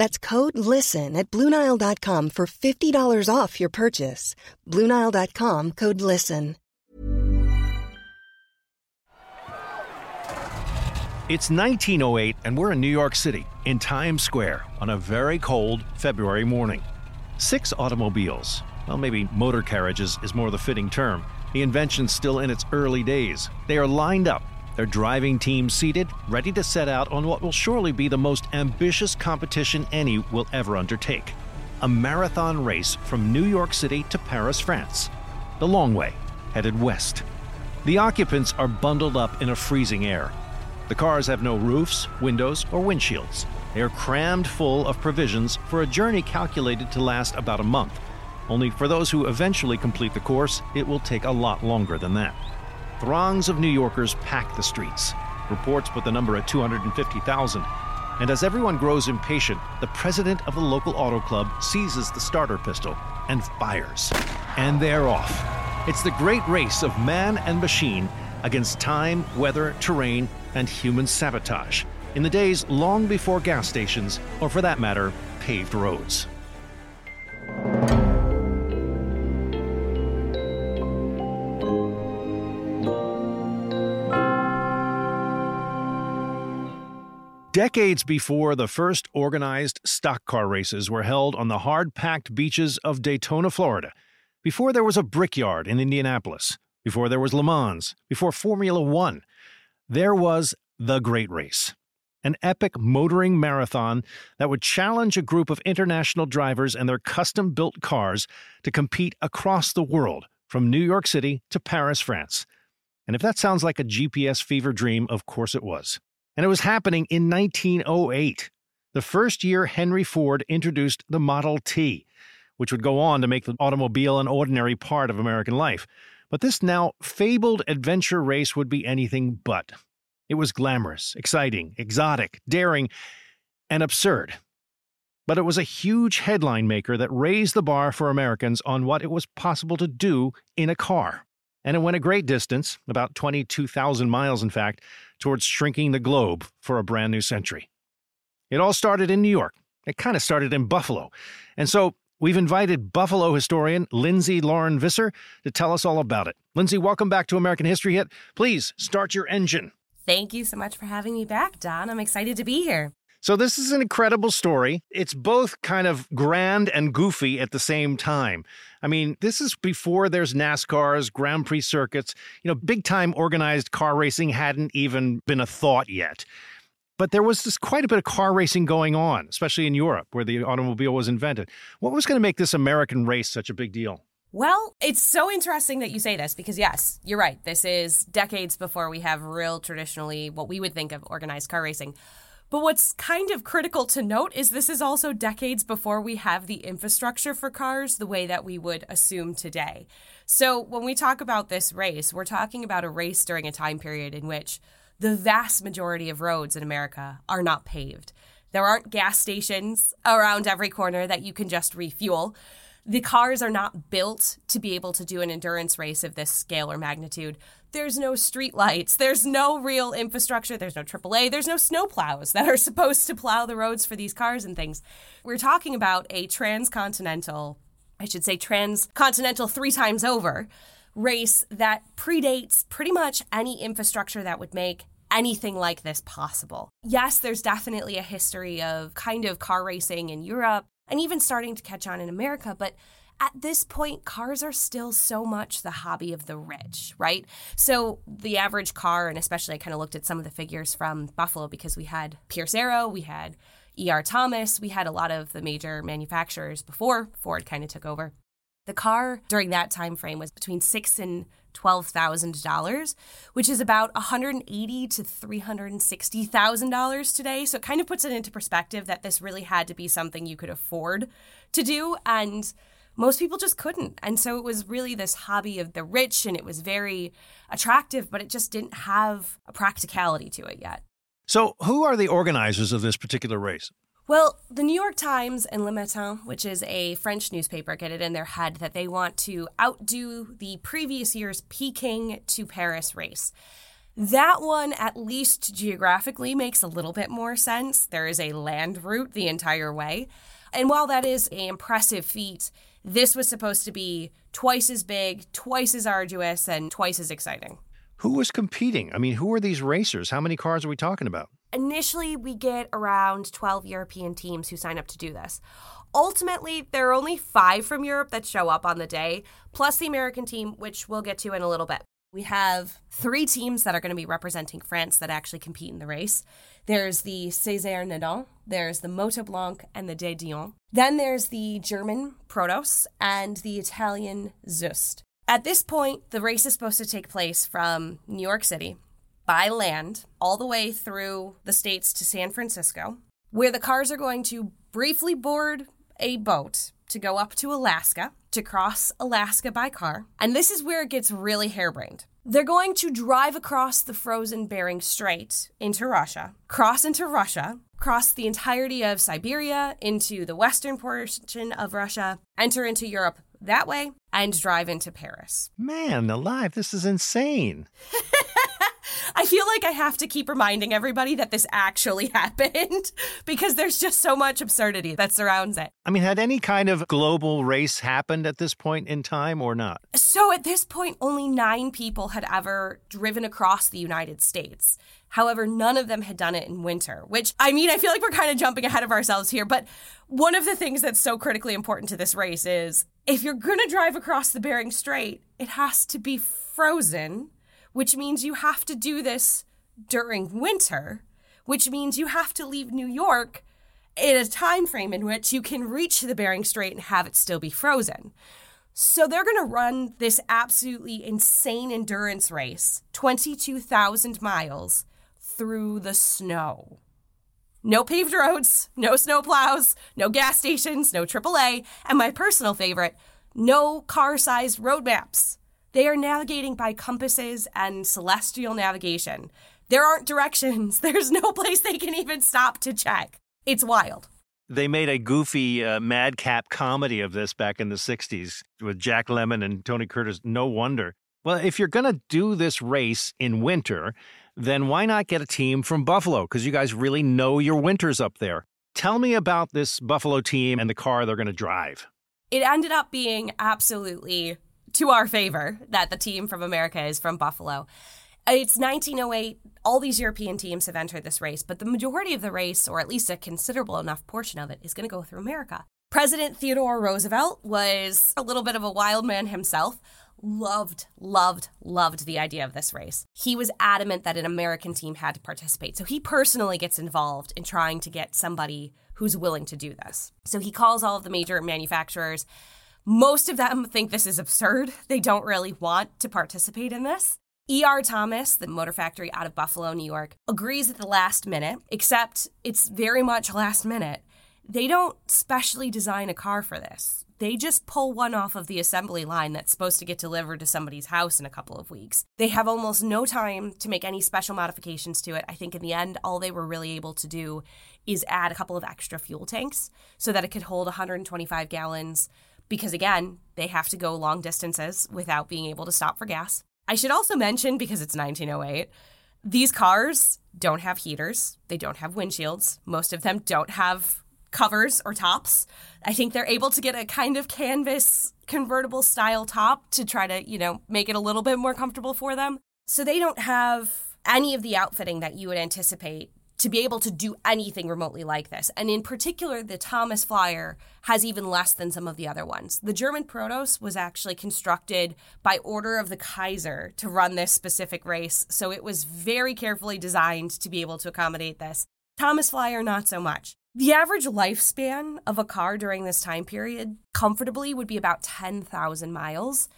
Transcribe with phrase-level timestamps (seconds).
[0.00, 4.34] That's code LISTEN at Bluenile.com for $50 off your purchase.
[4.66, 6.56] Bluenile.com code LISTEN.
[11.28, 15.84] It's 1908, and we're in New York City, in Times Square, on a very cold
[15.96, 16.82] February morning.
[17.36, 21.22] Six automobiles, well, maybe motor carriages is more the fitting term.
[21.52, 23.50] The invention's still in its early days.
[23.68, 24.42] They are lined up
[24.80, 28.46] their driving team seated, ready to set out on what will surely be the most
[28.54, 31.34] ambitious competition any will ever undertake
[31.82, 35.10] a marathon race from New York City to Paris, France.
[35.58, 36.14] The long way,
[36.54, 37.22] headed west.
[37.84, 40.32] The occupants are bundled up in a freezing air.
[40.88, 43.44] The cars have no roofs, windows, or windshields.
[43.74, 48.00] They are crammed full of provisions for a journey calculated to last about a month.
[48.48, 52.14] Only for those who eventually complete the course, it will take a lot longer than
[52.14, 52.34] that.
[53.00, 55.14] Throngs of New Yorkers pack the streets.
[55.50, 57.64] Reports put the number at 250,000.
[58.20, 62.58] And as everyone grows impatient, the president of the local auto club seizes the starter
[62.58, 62.96] pistol
[63.28, 64.12] and fires.
[64.56, 65.32] And they're off.
[65.88, 68.08] It's the great race of man and machine
[68.42, 74.48] against time, weather, terrain, and human sabotage in the days long before gas stations, or
[74.48, 76.26] for that matter, paved roads.
[87.52, 92.78] Decades before the first organized stock car races were held on the hard packed beaches
[92.84, 93.90] of Daytona, Florida,
[94.44, 99.22] before there was a brickyard in Indianapolis, before there was Le Mans, before Formula One,
[99.88, 101.74] there was the Great Race,
[102.22, 104.04] an epic motoring marathon
[104.38, 108.28] that would challenge a group of international drivers and their custom built cars
[108.62, 112.46] to compete across the world, from New York City to Paris, France.
[113.08, 115.98] And if that sounds like a GPS fever dream, of course it was
[116.40, 118.50] and it was happening in 1908,
[118.94, 122.06] the first year Henry Ford introduced the Model T,
[122.56, 125.86] which would go on to make the automobile an ordinary part of American life.
[126.30, 129.72] But this now fabled adventure race would be anything but.
[130.30, 132.88] It was glamorous, exciting, exotic, daring,
[133.68, 134.32] and absurd.
[135.26, 139.02] But it was a huge headline maker that raised the bar for Americans on what
[139.02, 141.26] it was possible to do in a car.
[141.64, 144.82] And it went a great distance, about 22,000 miles, in fact,
[145.18, 147.68] towards shrinking the globe for a brand new century.
[148.50, 149.54] It all started in New York.
[149.86, 151.10] It kind of started in Buffalo.
[151.56, 155.12] And so we've invited Buffalo historian Lindsey Lauren Visser
[155.44, 156.36] to tell us all about it.
[156.54, 158.08] Lindsey, welcome back to American History Hit.
[158.34, 159.72] Please start your engine.
[160.06, 161.90] Thank you so much for having me back, Don.
[161.90, 162.92] I'm excited to be here.
[163.22, 164.82] So, this is an incredible story.
[164.90, 168.44] It's both kind of grand and goofy at the same time.
[168.82, 172.14] I mean, this is before there's NASCARs, Grand Prix circuits.
[172.42, 176.24] You know, big time organized car racing hadn't even been a thought yet.
[176.96, 180.08] But there was just quite a bit of car racing going on, especially in Europe
[180.12, 181.50] where the automobile was invented.
[181.80, 184.04] What was going to make this American race such a big deal?
[184.32, 187.42] Well, it's so interesting that you say this because, yes, you're right.
[187.44, 191.62] This is decades before we have real traditionally what we would think of organized car
[191.62, 191.94] racing.
[192.50, 196.48] But what's kind of critical to note is this is also decades before we have
[196.48, 199.86] the infrastructure for cars the way that we would assume today.
[200.26, 203.78] So when we talk about this race, we're talking about a race during a time
[203.78, 204.60] period in which
[204.98, 208.12] the vast majority of roads in America are not paved.
[208.50, 212.34] There aren't gas stations around every corner that you can just refuel.
[212.86, 216.30] The cars are not built to be able to do an endurance race of this
[216.30, 217.36] scale or magnitude.
[217.72, 222.32] There's no street lights, there's no real infrastructure, there's no AAA, there's no snow plows
[222.32, 224.82] that are supposed to plow the roads for these cars and things.
[225.22, 227.58] We're talking about a transcontinental,
[228.00, 230.48] I should say transcontinental three times over
[230.94, 236.70] race that predates pretty much any infrastructure that would make anything like this possible.
[236.84, 241.54] Yes, there's definitely a history of kind of car racing in Europe and even starting
[241.54, 242.74] to catch on in America, but
[243.20, 247.26] at this point, cars are still so much the hobby of the rich, right?
[247.54, 250.74] So the average car, and especially I kind of looked at some of the figures
[250.74, 253.36] from Buffalo because we had Pierce Arrow, we had
[253.78, 257.84] ER Thomas, we had a lot of the major manufacturers before Ford kind of took
[257.84, 258.12] over.
[258.66, 262.94] The car during that time frame was between six and twelve thousand dollars,
[263.32, 267.44] which is about one hundred eighty to three hundred sixty thousand dollars today.
[267.44, 270.26] So it kind of puts it into perspective that this really had to be something
[270.26, 271.08] you could afford
[271.52, 272.52] to do, and
[272.96, 273.98] most people just couldn't.
[274.02, 277.12] And so it was really this hobby of the rich, and it was very
[277.50, 280.82] attractive, but it just didn't have a practicality to it yet.
[281.26, 283.70] So, who are the organizers of this particular race?
[284.10, 288.02] Well, the New York Times and Le Matin, which is a French newspaper, get it
[288.02, 293.32] in their head that they want to outdo the previous year's Peking to Paris race.
[293.96, 297.86] That one, at least geographically, makes a little bit more sense.
[297.86, 300.08] There is a land route the entire way.
[300.52, 302.50] And while that is an impressive feat,
[302.84, 307.58] this was supposed to be twice as big, twice as arduous, and twice as exciting.
[307.98, 308.92] Who was competing?
[308.92, 310.10] I mean, who are these racers?
[310.10, 311.28] How many cars are we talking about?
[311.52, 315.40] Initially, we get around 12 European teams who sign up to do this.
[315.94, 319.88] Ultimately, there are only five from Europe that show up on the day, plus the
[319.88, 321.82] American team, which we'll get to in a little bit.
[322.12, 325.78] We have three teams that are going to be representing France that actually compete in
[325.78, 326.24] the race.
[326.66, 330.54] There's the Sizaire-Naudin, there's the Motobloc, and the De Dion.
[330.72, 335.02] Then there's the German Protos and the Italian Zust.
[335.28, 338.76] At this point, the race is supposed to take place from New York City
[339.30, 342.98] by land all the way through the states to San Francisco,
[343.30, 345.66] where the cars are going to briefly board
[346.00, 350.06] a boat to go up to Alaska to cross Alaska by car.
[350.18, 352.06] And this is where it gets really harebrained.
[352.24, 358.10] They're going to drive across the frozen Bering Strait into Russia, cross into Russia, cross
[358.10, 363.92] the entirety of Siberia into the western portion of Russia, enter into Europe that way,
[364.12, 365.50] and drive into Paris.
[365.58, 367.68] Man, alive, this is insane.
[369.14, 372.92] I feel like I have to keep reminding everybody that this actually happened
[373.24, 375.70] because there's just so much absurdity that surrounds it.
[375.84, 379.54] I mean, had any kind of global race happened at this point in time or
[379.54, 379.80] not?
[379.94, 384.78] So at this point, only nine people had ever driven across the United States.
[385.10, 388.02] However, none of them had done it in winter, which I mean, I feel like
[388.02, 389.44] we're kind of jumping ahead of ourselves here.
[389.44, 389.66] But
[390.06, 393.58] one of the things that's so critically important to this race is if you're going
[393.58, 397.30] to drive across the Bering Strait, it has to be frozen
[397.72, 399.44] which means you have to do this
[399.88, 401.02] during winter,
[401.44, 403.44] which means you have to leave New York
[403.96, 407.16] in a time frame in which you can reach the Bering Strait and have it
[407.16, 408.12] still be frozen.
[408.72, 414.84] So they're going to run this absolutely insane endurance race, 22,000 miles
[415.40, 416.80] through the snow.
[417.62, 422.94] No paved roads, no snow plows, no gas stations, no AAA, and my personal favorite,
[423.34, 425.38] no car sized road maps.
[425.72, 429.30] They are navigating by compasses and celestial navigation.
[429.70, 430.78] There aren't directions.
[430.80, 433.18] There's no place they can even stop to check.
[433.46, 434.08] It's wild.
[434.50, 439.06] They made a goofy uh, madcap comedy of this back in the 60s with Jack
[439.08, 440.20] Lemmon and Tony Curtis.
[440.22, 440.96] No wonder.
[441.24, 443.94] Well, if you're going to do this race in winter,
[444.40, 446.22] then why not get a team from Buffalo?
[446.22, 448.46] Because you guys really know your winters up there.
[448.74, 451.86] Tell me about this Buffalo team and the car they're going to drive.
[452.30, 454.36] It ended up being absolutely
[454.74, 457.66] to our favor that the team from America is from Buffalo.
[458.28, 459.40] It's 1908.
[459.64, 462.80] All these European teams have entered this race, but the majority of the race, or
[462.80, 465.64] at least a considerable enough portion of it, is going to go through America.
[465.90, 469.80] President Theodore Roosevelt was a little bit of a wild man himself.
[470.22, 473.06] Loved, loved, loved the idea of this race.
[473.14, 475.76] He was adamant that an American team had to participate.
[475.76, 480.12] So he personally gets involved in trying to get somebody who's willing to do this.
[480.26, 482.26] So he calls all of the major manufacturers
[482.84, 484.72] most of them think this is absurd.
[484.88, 487.18] They don't really want to participate in this.
[487.48, 487.82] E.R.
[487.82, 492.28] Thomas, the motor factory out of Buffalo, New York, agrees at the last minute, except
[492.42, 494.02] it's very much last minute.
[494.48, 497.04] They don't specially design a car for this.
[497.20, 500.46] They just pull one off of the assembly line that's supposed to get delivered to
[500.46, 502.06] somebody's house in a couple of weeks.
[502.16, 505.26] They have almost no time to make any special modifications to it.
[505.28, 507.42] I think in the end, all they were really able to do
[507.86, 512.08] is add a couple of extra fuel tanks so that it could hold 125 gallons
[512.48, 516.42] because again, they have to go long distances without being able to stop for gas.
[516.66, 518.70] I should also mention, because it's 1908,
[519.22, 524.80] these cars don't have heaters, they don't have windshields, most of them don't have covers
[524.84, 525.46] or tops.
[525.84, 530.06] I think they're able to get a kind of canvas convertible style top to try
[530.06, 532.38] to, you know, make it a little bit more comfortable for them.
[532.66, 536.80] So they don't have any of the outfitting that you would anticipate to be able
[536.80, 538.50] to do anything remotely like this.
[538.56, 542.58] And in particular, the Thomas Flyer has even less than some of the other ones.
[542.62, 547.84] The German Protos was actually constructed by order of the Kaiser to run this specific
[547.84, 551.66] race, so it was very carefully designed to be able to accommodate this.
[551.98, 553.36] Thomas Flyer, not so much.
[553.52, 558.92] The average lifespan of a car during this time period comfortably would be about 10,000
[558.92, 559.48] miles.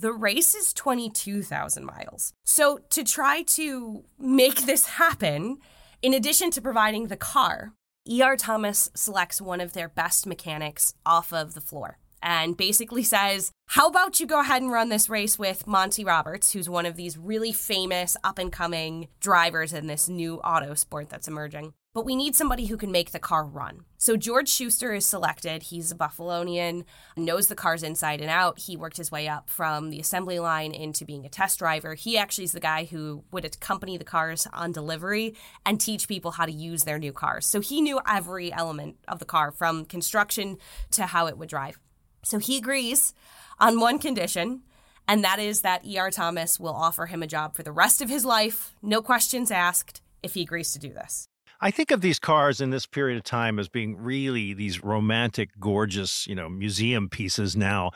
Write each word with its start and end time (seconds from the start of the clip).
The 0.00 0.14
race 0.14 0.54
is 0.54 0.72
22,000 0.72 1.84
miles. 1.84 2.32
So, 2.46 2.78
to 2.88 3.04
try 3.04 3.42
to 3.42 4.04
make 4.18 4.62
this 4.64 4.86
happen, 4.86 5.58
in 6.00 6.14
addition 6.14 6.50
to 6.52 6.62
providing 6.62 7.08
the 7.08 7.18
car, 7.18 7.74
E.R. 8.08 8.38
Thomas 8.38 8.90
selects 8.94 9.42
one 9.42 9.60
of 9.60 9.74
their 9.74 9.90
best 9.90 10.26
mechanics 10.26 10.94
off 11.04 11.30
of 11.30 11.52
the 11.52 11.60
floor 11.60 11.98
and 12.22 12.56
basically 12.56 13.02
says, 13.02 13.52
How 13.66 13.88
about 13.88 14.20
you 14.20 14.26
go 14.26 14.40
ahead 14.40 14.62
and 14.62 14.72
run 14.72 14.88
this 14.88 15.10
race 15.10 15.38
with 15.38 15.66
Monty 15.66 16.02
Roberts, 16.02 16.52
who's 16.52 16.70
one 16.70 16.86
of 16.86 16.96
these 16.96 17.18
really 17.18 17.52
famous 17.52 18.16
up 18.24 18.38
and 18.38 18.50
coming 18.50 19.08
drivers 19.20 19.74
in 19.74 19.86
this 19.86 20.08
new 20.08 20.36
auto 20.36 20.72
sport 20.72 21.10
that's 21.10 21.28
emerging? 21.28 21.74
But 21.94 22.04
we 22.04 22.16
need 22.16 22.34
somebody 22.34 22.66
who 22.66 22.76
can 22.76 22.90
make 22.90 23.12
the 23.12 23.20
car 23.20 23.46
run. 23.46 23.84
So 23.96 24.16
George 24.16 24.48
Schuster 24.48 24.92
is 24.92 25.06
selected. 25.06 25.62
He's 25.62 25.92
a 25.92 25.94
Buffalonian, 25.94 26.84
knows 27.16 27.46
the 27.46 27.54
cars 27.54 27.84
inside 27.84 28.20
and 28.20 28.28
out. 28.28 28.58
He 28.58 28.76
worked 28.76 28.96
his 28.96 29.12
way 29.12 29.28
up 29.28 29.48
from 29.48 29.90
the 29.90 30.00
assembly 30.00 30.40
line 30.40 30.72
into 30.72 31.04
being 31.04 31.24
a 31.24 31.28
test 31.28 31.60
driver. 31.60 31.94
He 31.94 32.18
actually 32.18 32.44
is 32.44 32.52
the 32.52 32.60
guy 32.60 32.84
who 32.84 33.22
would 33.30 33.44
accompany 33.44 33.96
the 33.96 34.04
cars 34.04 34.46
on 34.52 34.72
delivery 34.72 35.36
and 35.64 35.80
teach 35.80 36.08
people 36.08 36.32
how 36.32 36.44
to 36.44 36.52
use 36.52 36.82
their 36.82 36.98
new 36.98 37.12
cars. 37.12 37.46
So 37.46 37.60
he 37.60 37.80
knew 37.80 38.00
every 38.06 38.52
element 38.52 38.96
of 39.06 39.20
the 39.20 39.24
car 39.24 39.52
from 39.52 39.84
construction 39.84 40.58
to 40.90 41.06
how 41.06 41.28
it 41.28 41.38
would 41.38 41.48
drive. 41.48 41.78
So 42.24 42.38
he 42.38 42.56
agrees 42.56 43.14
on 43.60 43.78
one 43.78 44.00
condition, 44.00 44.62
and 45.06 45.22
that 45.22 45.38
is 45.38 45.60
that 45.60 45.86
E.R. 45.86 46.10
Thomas 46.10 46.58
will 46.58 46.74
offer 46.74 47.06
him 47.06 47.22
a 47.22 47.28
job 47.28 47.54
for 47.54 47.62
the 47.62 47.70
rest 47.70 48.02
of 48.02 48.08
his 48.08 48.24
life, 48.24 48.74
no 48.82 49.00
questions 49.00 49.52
asked, 49.52 50.02
if 50.22 50.34
he 50.34 50.42
agrees 50.42 50.72
to 50.72 50.78
do 50.78 50.88
this. 50.88 51.28
I 51.60 51.70
think 51.70 51.90
of 51.90 52.00
these 52.00 52.18
cars 52.18 52.60
in 52.60 52.70
this 52.70 52.86
period 52.86 53.16
of 53.16 53.24
time 53.24 53.58
as 53.58 53.68
being 53.68 53.96
really 53.96 54.54
these 54.54 54.82
romantic, 54.82 55.50
gorgeous, 55.60 56.26
you 56.26 56.34
know, 56.34 56.48
museum 56.48 57.08
pieces 57.08 57.56
now. 57.56 57.92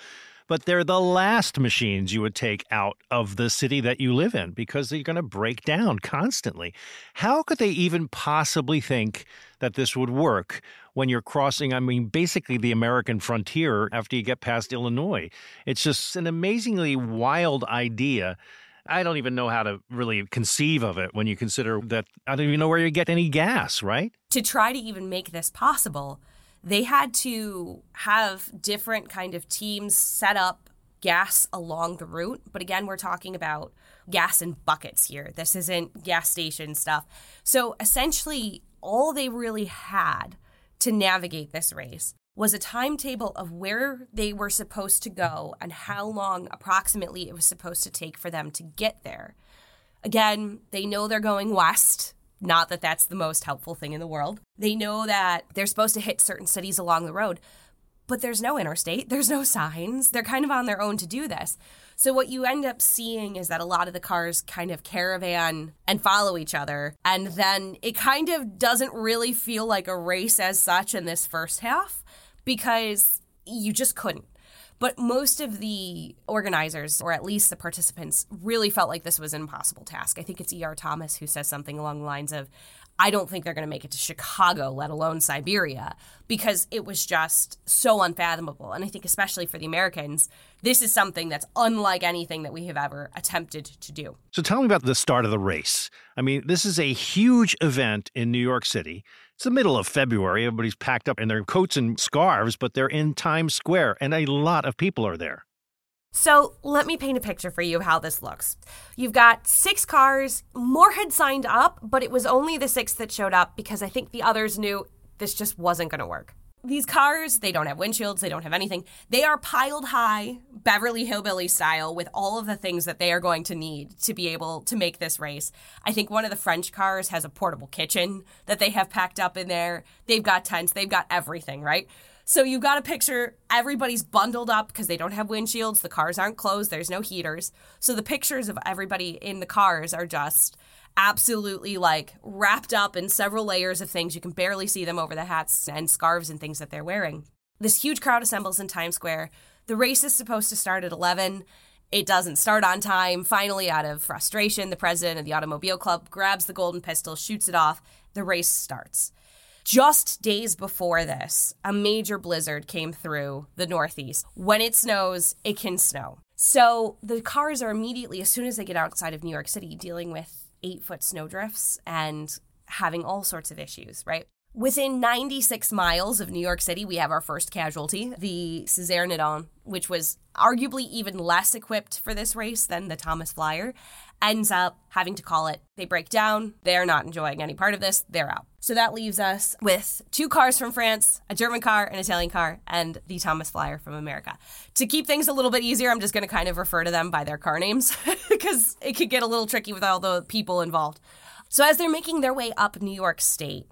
But 0.46 0.64
they're 0.64 0.84
the 0.84 1.00
last 1.00 1.58
machines 1.58 2.14
you 2.14 2.22
would 2.22 2.34
take 2.34 2.64
out 2.70 2.96
of 3.10 3.36
the 3.36 3.50
city 3.50 3.80
that 3.82 4.00
you 4.00 4.14
live 4.14 4.34
in 4.34 4.52
because 4.52 4.88
they're 4.88 5.02
going 5.02 5.16
to 5.16 5.22
break 5.22 5.62
down 5.62 5.98
constantly. 5.98 6.72
How 7.12 7.42
could 7.42 7.58
they 7.58 7.68
even 7.68 8.08
possibly 8.08 8.80
think 8.80 9.26
that 9.58 9.74
this 9.74 9.94
would 9.94 10.08
work 10.08 10.62
when 10.94 11.10
you're 11.10 11.20
crossing, 11.20 11.74
I 11.74 11.80
mean, 11.80 12.06
basically 12.06 12.56
the 12.56 12.72
American 12.72 13.20
frontier 13.20 13.90
after 13.92 14.16
you 14.16 14.22
get 14.22 14.40
past 14.40 14.72
Illinois? 14.72 15.28
It's 15.66 15.82
just 15.82 16.16
an 16.16 16.26
amazingly 16.26 16.96
wild 16.96 17.64
idea 17.64 18.38
I 18.88 19.02
don't 19.02 19.18
even 19.18 19.34
know 19.34 19.48
how 19.48 19.62
to 19.62 19.80
really 19.90 20.24
conceive 20.26 20.82
of 20.82 20.98
it 20.98 21.10
when 21.14 21.26
you 21.26 21.36
consider 21.36 21.80
that 21.84 22.06
I 22.26 22.36
don't 22.36 22.46
even 22.46 22.58
know 22.58 22.68
where 22.68 22.78
you 22.78 22.90
get 22.90 23.08
any 23.08 23.28
gas, 23.28 23.82
right? 23.82 24.12
To 24.30 24.42
try 24.42 24.72
to 24.72 24.78
even 24.78 25.08
make 25.08 25.30
this 25.30 25.50
possible, 25.50 26.20
they 26.64 26.84
had 26.84 27.14
to 27.14 27.82
have 27.92 28.50
different 28.60 29.08
kind 29.08 29.34
of 29.34 29.48
teams 29.48 29.94
set 29.94 30.36
up 30.36 30.70
gas 31.00 31.46
along 31.52 31.98
the 31.98 32.06
route. 32.06 32.42
But 32.50 32.62
again, 32.62 32.86
we're 32.86 32.96
talking 32.96 33.34
about 33.34 33.72
gas 34.10 34.42
in 34.42 34.56
buckets 34.64 35.06
here. 35.06 35.32
This 35.36 35.54
isn't 35.54 36.02
gas 36.02 36.30
station 36.30 36.74
stuff. 36.74 37.06
So 37.44 37.76
essentially, 37.78 38.62
all 38.80 39.12
they 39.12 39.28
really 39.28 39.66
had 39.66 40.36
to 40.80 40.92
navigate 40.92 41.52
this 41.52 41.72
race 41.72 42.14
was 42.38 42.54
a 42.54 42.58
timetable 42.58 43.32
of 43.34 43.50
where 43.50 44.06
they 44.12 44.32
were 44.32 44.48
supposed 44.48 45.02
to 45.02 45.10
go 45.10 45.56
and 45.60 45.72
how 45.72 46.06
long 46.06 46.46
approximately 46.52 47.28
it 47.28 47.34
was 47.34 47.44
supposed 47.44 47.82
to 47.82 47.90
take 47.90 48.16
for 48.16 48.30
them 48.30 48.48
to 48.52 48.62
get 48.62 49.02
there. 49.02 49.34
Again, 50.04 50.60
they 50.70 50.86
know 50.86 51.08
they're 51.08 51.18
going 51.18 51.52
west. 51.52 52.14
Not 52.40 52.68
that 52.68 52.80
that's 52.80 53.06
the 53.06 53.16
most 53.16 53.42
helpful 53.42 53.74
thing 53.74 53.92
in 53.92 53.98
the 53.98 54.06
world. 54.06 54.40
They 54.56 54.76
know 54.76 55.04
that 55.04 55.46
they're 55.54 55.66
supposed 55.66 55.94
to 55.94 56.00
hit 56.00 56.20
certain 56.20 56.46
cities 56.46 56.78
along 56.78 57.06
the 57.06 57.12
road, 57.12 57.40
but 58.06 58.20
there's 58.20 58.40
no 58.40 58.56
interstate, 58.56 59.08
there's 59.10 59.28
no 59.28 59.42
signs. 59.42 60.12
They're 60.12 60.22
kind 60.22 60.44
of 60.44 60.52
on 60.52 60.66
their 60.66 60.80
own 60.80 60.96
to 60.98 61.08
do 61.08 61.26
this. 61.26 61.58
So, 61.96 62.12
what 62.12 62.28
you 62.28 62.44
end 62.44 62.64
up 62.64 62.80
seeing 62.80 63.34
is 63.34 63.48
that 63.48 63.60
a 63.60 63.64
lot 63.64 63.88
of 63.88 63.94
the 63.94 63.98
cars 63.98 64.42
kind 64.42 64.70
of 64.70 64.84
caravan 64.84 65.72
and 65.88 66.00
follow 66.00 66.38
each 66.38 66.54
other. 66.54 66.94
And 67.04 67.26
then 67.26 67.78
it 67.82 67.96
kind 67.96 68.28
of 68.28 68.60
doesn't 68.60 68.94
really 68.94 69.32
feel 69.32 69.66
like 69.66 69.88
a 69.88 69.98
race 69.98 70.38
as 70.38 70.60
such 70.60 70.94
in 70.94 71.04
this 71.04 71.26
first 71.26 71.58
half 71.58 72.04
because 72.48 73.20
you 73.44 73.74
just 73.74 73.94
couldn't. 73.94 74.24
But 74.78 74.98
most 74.98 75.42
of 75.42 75.58
the 75.58 76.16
organizers, 76.26 77.02
or 77.02 77.12
at 77.12 77.22
least 77.22 77.50
the 77.50 77.56
participants, 77.56 78.26
really 78.30 78.70
felt 78.70 78.88
like 78.88 79.02
this 79.02 79.18
was 79.18 79.34
an 79.34 79.42
impossible 79.42 79.84
task. 79.84 80.18
I 80.18 80.22
think 80.22 80.40
it's 80.40 80.50
E.R. 80.52 80.74
Thomas 80.74 81.16
who 81.16 81.26
says 81.26 81.46
something 81.46 81.78
along 81.78 81.98
the 81.98 82.06
lines 82.06 82.32
of, 82.32 82.48
I 82.98 83.10
don't 83.10 83.28
think 83.28 83.44
they're 83.44 83.54
going 83.54 83.66
to 83.66 83.70
make 83.70 83.84
it 83.84 83.90
to 83.90 83.98
Chicago, 83.98 84.70
let 84.70 84.88
alone 84.88 85.20
Siberia, 85.20 85.94
because 86.26 86.66
it 86.70 86.86
was 86.86 87.04
just 87.04 87.58
so 87.68 88.00
unfathomable. 88.02 88.72
And 88.72 88.82
I 88.82 88.88
think, 88.88 89.04
especially 89.04 89.44
for 89.44 89.58
the 89.58 89.66
Americans, 89.66 90.30
this 90.62 90.80
is 90.80 90.90
something 90.90 91.28
that's 91.28 91.46
unlike 91.54 92.02
anything 92.02 92.44
that 92.44 92.52
we 92.54 92.66
have 92.66 92.78
ever 92.78 93.10
attempted 93.14 93.66
to 93.66 93.92
do. 93.92 94.16
So 94.30 94.40
tell 94.40 94.60
me 94.60 94.66
about 94.66 94.84
the 94.84 94.94
start 94.94 95.26
of 95.26 95.30
the 95.30 95.38
race. 95.38 95.90
I 96.16 96.22
mean, 96.22 96.44
this 96.46 96.64
is 96.64 96.80
a 96.80 96.92
huge 96.92 97.54
event 97.60 98.10
in 98.14 98.32
New 98.32 98.38
York 98.38 98.64
City. 98.64 99.04
It's 99.38 99.44
the 99.44 99.52
middle 99.52 99.76
of 99.76 99.86
February. 99.86 100.46
Everybody's 100.46 100.74
packed 100.74 101.08
up 101.08 101.20
in 101.20 101.28
their 101.28 101.44
coats 101.44 101.76
and 101.76 102.00
scarves, 102.00 102.56
but 102.56 102.74
they're 102.74 102.88
in 102.88 103.14
Times 103.14 103.54
Square, 103.54 103.96
and 104.00 104.12
a 104.12 104.26
lot 104.26 104.64
of 104.64 104.76
people 104.76 105.06
are 105.06 105.16
there. 105.16 105.44
So 106.10 106.56
let 106.64 106.88
me 106.88 106.96
paint 106.96 107.16
a 107.16 107.20
picture 107.20 107.52
for 107.52 107.62
you 107.62 107.76
of 107.76 107.84
how 107.84 108.00
this 108.00 108.20
looks. 108.20 108.56
You've 108.96 109.12
got 109.12 109.46
six 109.46 109.84
cars. 109.84 110.42
More 110.56 110.90
had 110.90 111.12
signed 111.12 111.46
up, 111.46 111.78
but 111.84 112.02
it 112.02 112.10
was 112.10 112.26
only 112.26 112.58
the 112.58 112.66
six 112.66 112.92
that 112.94 113.12
showed 113.12 113.32
up 113.32 113.56
because 113.56 113.80
I 113.80 113.88
think 113.88 114.10
the 114.10 114.24
others 114.24 114.58
knew 114.58 114.88
this 115.18 115.34
just 115.34 115.56
wasn't 115.56 115.92
going 115.92 116.00
to 116.00 116.06
work. 116.08 116.34
These 116.68 116.84
cars, 116.84 117.38
they 117.38 117.50
don't 117.50 117.66
have 117.66 117.78
windshields, 117.78 118.20
they 118.20 118.28
don't 118.28 118.42
have 118.42 118.52
anything. 118.52 118.84
They 119.08 119.24
are 119.24 119.38
piled 119.38 119.86
high, 119.86 120.40
Beverly 120.52 121.06
Hillbilly 121.06 121.48
style, 121.48 121.94
with 121.94 122.10
all 122.12 122.38
of 122.38 122.44
the 122.44 122.56
things 122.56 122.84
that 122.84 122.98
they 122.98 123.10
are 123.10 123.20
going 123.20 123.42
to 123.44 123.54
need 123.54 123.98
to 124.00 124.12
be 124.12 124.28
able 124.28 124.60
to 124.62 124.76
make 124.76 124.98
this 124.98 125.18
race. 125.18 125.50
I 125.84 125.94
think 125.94 126.10
one 126.10 126.26
of 126.26 126.30
the 126.30 126.36
French 126.36 126.70
cars 126.70 127.08
has 127.08 127.24
a 127.24 127.30
portable 127.30 127.68
kitchen 127.68 128.22
that 128.44 128.58
they 128.58 128.68
have 128.70 128.90
packed 128.90 129.18
up 129.18 129.38
in 129.38 129.48
there. 129.48 129.84
They've 130.04 130.22
got 130.22 130.44
tents, 130.44 130.74
they've 130.74 130.86
got 130.86 131.06
everything, 131.08 131.62
right? 131.62 131.88
So 132.26 132.42
you've 132.42 132.60
got 132.60 132.76
a 132.76 132.82
picture, 132.82 133.36
everybody's 133.50 134.02
bundled 134.02 134.50
up 134.50 134.68
because 134.68 134.88
they 134.88 134.98
don't 134.98 135.12
have 135.12 135.28
windshields, 135.28 135.80
the 135.80 135.88
cars 135.88 136.18
aren't 136.18 136.36
closed, 136.36 136.70
there's 136.70 136.90
no 136.90 137.00
heaters. 137.00 137.50
So 137.80 137.94
the 137.94 138.02
pictures 138.02 138.50
of 138.50 138.58
everybody 138.66 139.12
in 139.12 139.40
the 139.40 139.46
cars 139.46 139.94
are 139.94 140.04
just 140.04 140.58
absolutely 140.98 141.78
like 141.78 142.14
wrapped 142.22 142.74
up 142.74 142.96
in 142.96 143.08
several 143.08 143.46
layers 143.46 143.80
of 143.80 143.88
things. 143.88 144.14
You 144.14 144.20
can 144.20 144.32
barely 144.32 144.66
see 144.66 144.84
them 144.84 144.98
over 144.98 145.14
the 145.14 145.24
hats 145.24 145.68
and 145.68 145.88
scarves 145.88 146.28
and 146.28 146.38
things 146.38 146.58
that 146.58 146.70
they're 146.70 146.84
wearing. 146.84 147.24
This 147.60 147.82
huge 147.82 148.00
crowd 148.00 148.22
assembles 148.22 148.60
in 148.60 148.68
Times 148.68 148.96
Square. 148.96 149.30
The 149.66 149.76
race 149.76 150.04
is 150.04 150.14
supposed 150.14 150.48
to 150.50 150.56
start 150.56 150.84
at 150.84 150.92
11. 150.92 151.44
It 151.90 152.04
doesn't 152.04 152.36
start 152.36 152.64
on 152.64 152.80
time. 152.80 153.24
Finally, 153.24 153.70
out 153.70 153.84
of 153.84 154.02
frustration, 154.02 154.70
the 154.70 154.76
president 154.76 155.18
of 155.18 155.24
the 155.24 155.32
Automobile 155.32 155.78
Club 155.78 156.10
grabs 156.10 156.44
the 156.44 156.52
golden 156.52 156.80
pistol, 156.80 157.16
shoots 157.16 157.48
it 157.48 157.54
off. 157.54 157.80
The 158.14 158.24
race 158.24 158.48
starts. 158.48 159.12
Just 159.64 160.22
days 160.22 160.56
before 160.56 161.04
this, 161.04 161.54
a 161.64 161.72
major 161.72 162.18
blizzard 162.18 162.66
came 162.66 162.92
through 162.92 163.46
the 163.56 163.66
Northeast. 163.66 164.26
When 164.34 164.60
it 164.60 164.74
snows, 164.74 165.34
it 165.44 165.56
can 165.56 165.78
snow. 165.78 166.18
So 166.36 166.96
the 167.02 167.20
cars 167.20 167.62
are 167.62 167.70
immediately, 167.70 168.20
as 168.20 168.30
soon 168.30 168.46
as 168.46 168.56
they 168.56 168.64
get 168.64 168.76
outside 168.76 169.12
of 169.12 169.22
New 169.22 169.30
York 169.30 169.48
City, 169.48 169.74
dealing 169.74 170.10
with 170.10 170.47
eight 170.62 170.82
foot 170.82 171.02
snowdrifts 171.02 171.78
and 171.86 172.38
having 172.66 173.04
all 173.04 173.22
sorts 173.24 173.50
of 173.50 173.58
issues, 173.58 174.04
right? 174.06 174.26
Within 174.54 174.98
96 174.98 175.72
miles 175.72 176.20
of 176.20 176.30
New 176.30 176.40
York 176.40 176.60
City, 176.60 176.84
we 176.84 176.96
have 176.96 177.10
our 177.10 177.20
first 177.20 177.50
casualty, 177.50 178.12
the 178.18 178.64
Sizaire-Naudin, 178.66 179.46
which 179.62 179.88
was 179.88 180.18
arguably 180.34 180.88
even 180.90 181.18
less 181.18 181.54
equipped 181.54 182.00
for 182.00 182.14
this 182.14 182.34
race 182.34 182.66
than 182.66 182.88
the 182.88 182.96
Thomas 182.96 183.32
Flyer, 183.32 183.74
ends 184.20 184.50
up 184.50 184.78
having 184.90 185.14
to 185.14 185.22
call 185.22 185.46
it. 185.46 185.60
They 185.76 185.84
break 185.84 186.08
down. 186.08 186.54
They're 186.62 186.86
not 186.86 187.04
enjoying 187.04 187.42
any 187.42 187.54
part 187.54 187.74
of 187.74 187.80
this. 187.80 188.04
They're 188.08 188.30
out. 188.30 188.46
So 188.60 188.74
that 188.74 188.92
leaves 188.92 189.20
us 189.20 189.54
with 189.62 190.02
two 190.10 190.28
cars 190.28 190.58
from 190.58 190.72
France, 190.72 191.20
a 191.30 191.34
German 191.34 191.60
car, 191.60 191.86
an 191.86 191.98
Italian 191.98 192.30
car, 192.30 192.60
and 192.66 192.98
the 193.06 193.18
Thomas 193.18 193.50
Flyer 193.50 193.78
from 193.78 193.94
America. 193.94 194.36
To 194.74 194.86
keep 194.86 195.06
things 195.06 195.28
a 195.28 195.32
little 195.32 195.50
bit 195.50 195.62
easier, 195.62 195.90
I'm 195.90 196.00
just 196.00 196.12
going 196.12 196.22
to 196.22 196.28
kind 196.28 196.48
of 196.48 196.56
refer 196.56 196.84
to 196.84 196.90
them 196.90 197.10
by 197.10 197.24
their 197.24 197.38
car 197.38 197.58
names 197.58 197.96
because 198.28 198.76
it 198.82 198.94
could 198.94 199.10
get 199.10 199.22
a 199.22 199.26
little 199.26 199.46
tricky 199.46 199.72
with 199.72 199.84
all 199.84 200.00
the 200.00 200.22
people 200.22 200.60
involved. 200.60 201.00
So 201.48 201.64
as 201.64 201.76
they're 201.76 201.88
making 201.88 202.20
their 202.20 202.34
way 202.34 202.52
up 202.56 202.82
New 202.82 202.94
York 202.94 203.20
State, 203.20 203.66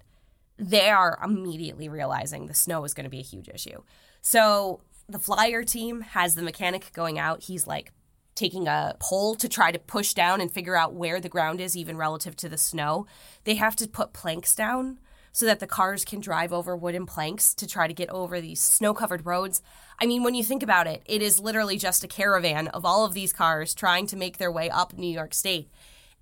they 0.57 0.89
are 0.89 1.19
immediately 1.23 1.89
realizing 1.89 2.47
the 2.47 2.53
snow 2.53 2.83
is 2.85 2.93
going 2.93 3.03
to 3.03 3.09
be 3.09 3.19
a 3.19 3.23
huge 3.23 3.49
issue. 3.49 3.83
So 4.21 4.81
the 5.07 5.19
flyer 5.19 5.63
team 5.63 6.01
has 6.01 6.35
the 6.35 6.41
mechanic 6.41 6.91
going 6.93 7.19
out. 7.19 7.43
He's 7.43 7.67
like 7.67 7.93
taking 8.37 8.67
a 8.67 8.95
pole 8.99 9.33
to 9.35 9.49
try 9.49 9.71
to 9.71 9.79
push 9.79 10.13
down 10.13 10.39
and 10.39 10.51
figure 10.51 10.75
out 10.75 10.93
where 10.93 11.19
the 11.19 11.27
ground 11.27 11.59
is, 11.59 11.75
even 11.75 11.97
relative 11.97 12.35
to 12.37 12.47
the 12.47 12.57
snow. 12.57 13.07
They 13.43 13.55
have 13.55 13.75
to 13.77 13.87
put 13.87 14.13
planks 14.13 14.53
down 14.53 14.99
so 15.31 15.45
that 15.47 15.59
the 15.59 15.67
cars 15.67 16.05
can 16.05 16.19
drive 16.19 16.53
over 16.53 16.75
wooden 16.75 17.07
planks 17.07 17.53
to 17.55 17.67
try 17.67 17.87
to 17.87 17.93
get 17.93 18.09
over 18.11 18.39
these 18.39 18.61
snow 18.61 18.93
covered 18.93 19.25
roads. 19.25 19.61
I 19.99 20.05
mean, 20.05 20.23
when 20.23 20.35
you 20.35 20.43
think 20.43 20.61
about 20.61 20.85
it, 20.85 21.01
it 21.05 21.21
is 21.21 21.39
literally 21.39 21.77
just 21.77 22.03
a 22.03 22.07
caravan 22.07 22.67
of 22.69 22.85
all 22.85 23.05
of 23.05 23.15
these 23.15 23.33
cars 23.33 23.73
trying 23.73 24.05
to 24.07 24.15
make 24.15 24.37
their 24.37 24.51
way 24.51 24.69
up 24.69 24.93
New 24.93 25.11
York 25.11 25.33
State. 25.33 25.69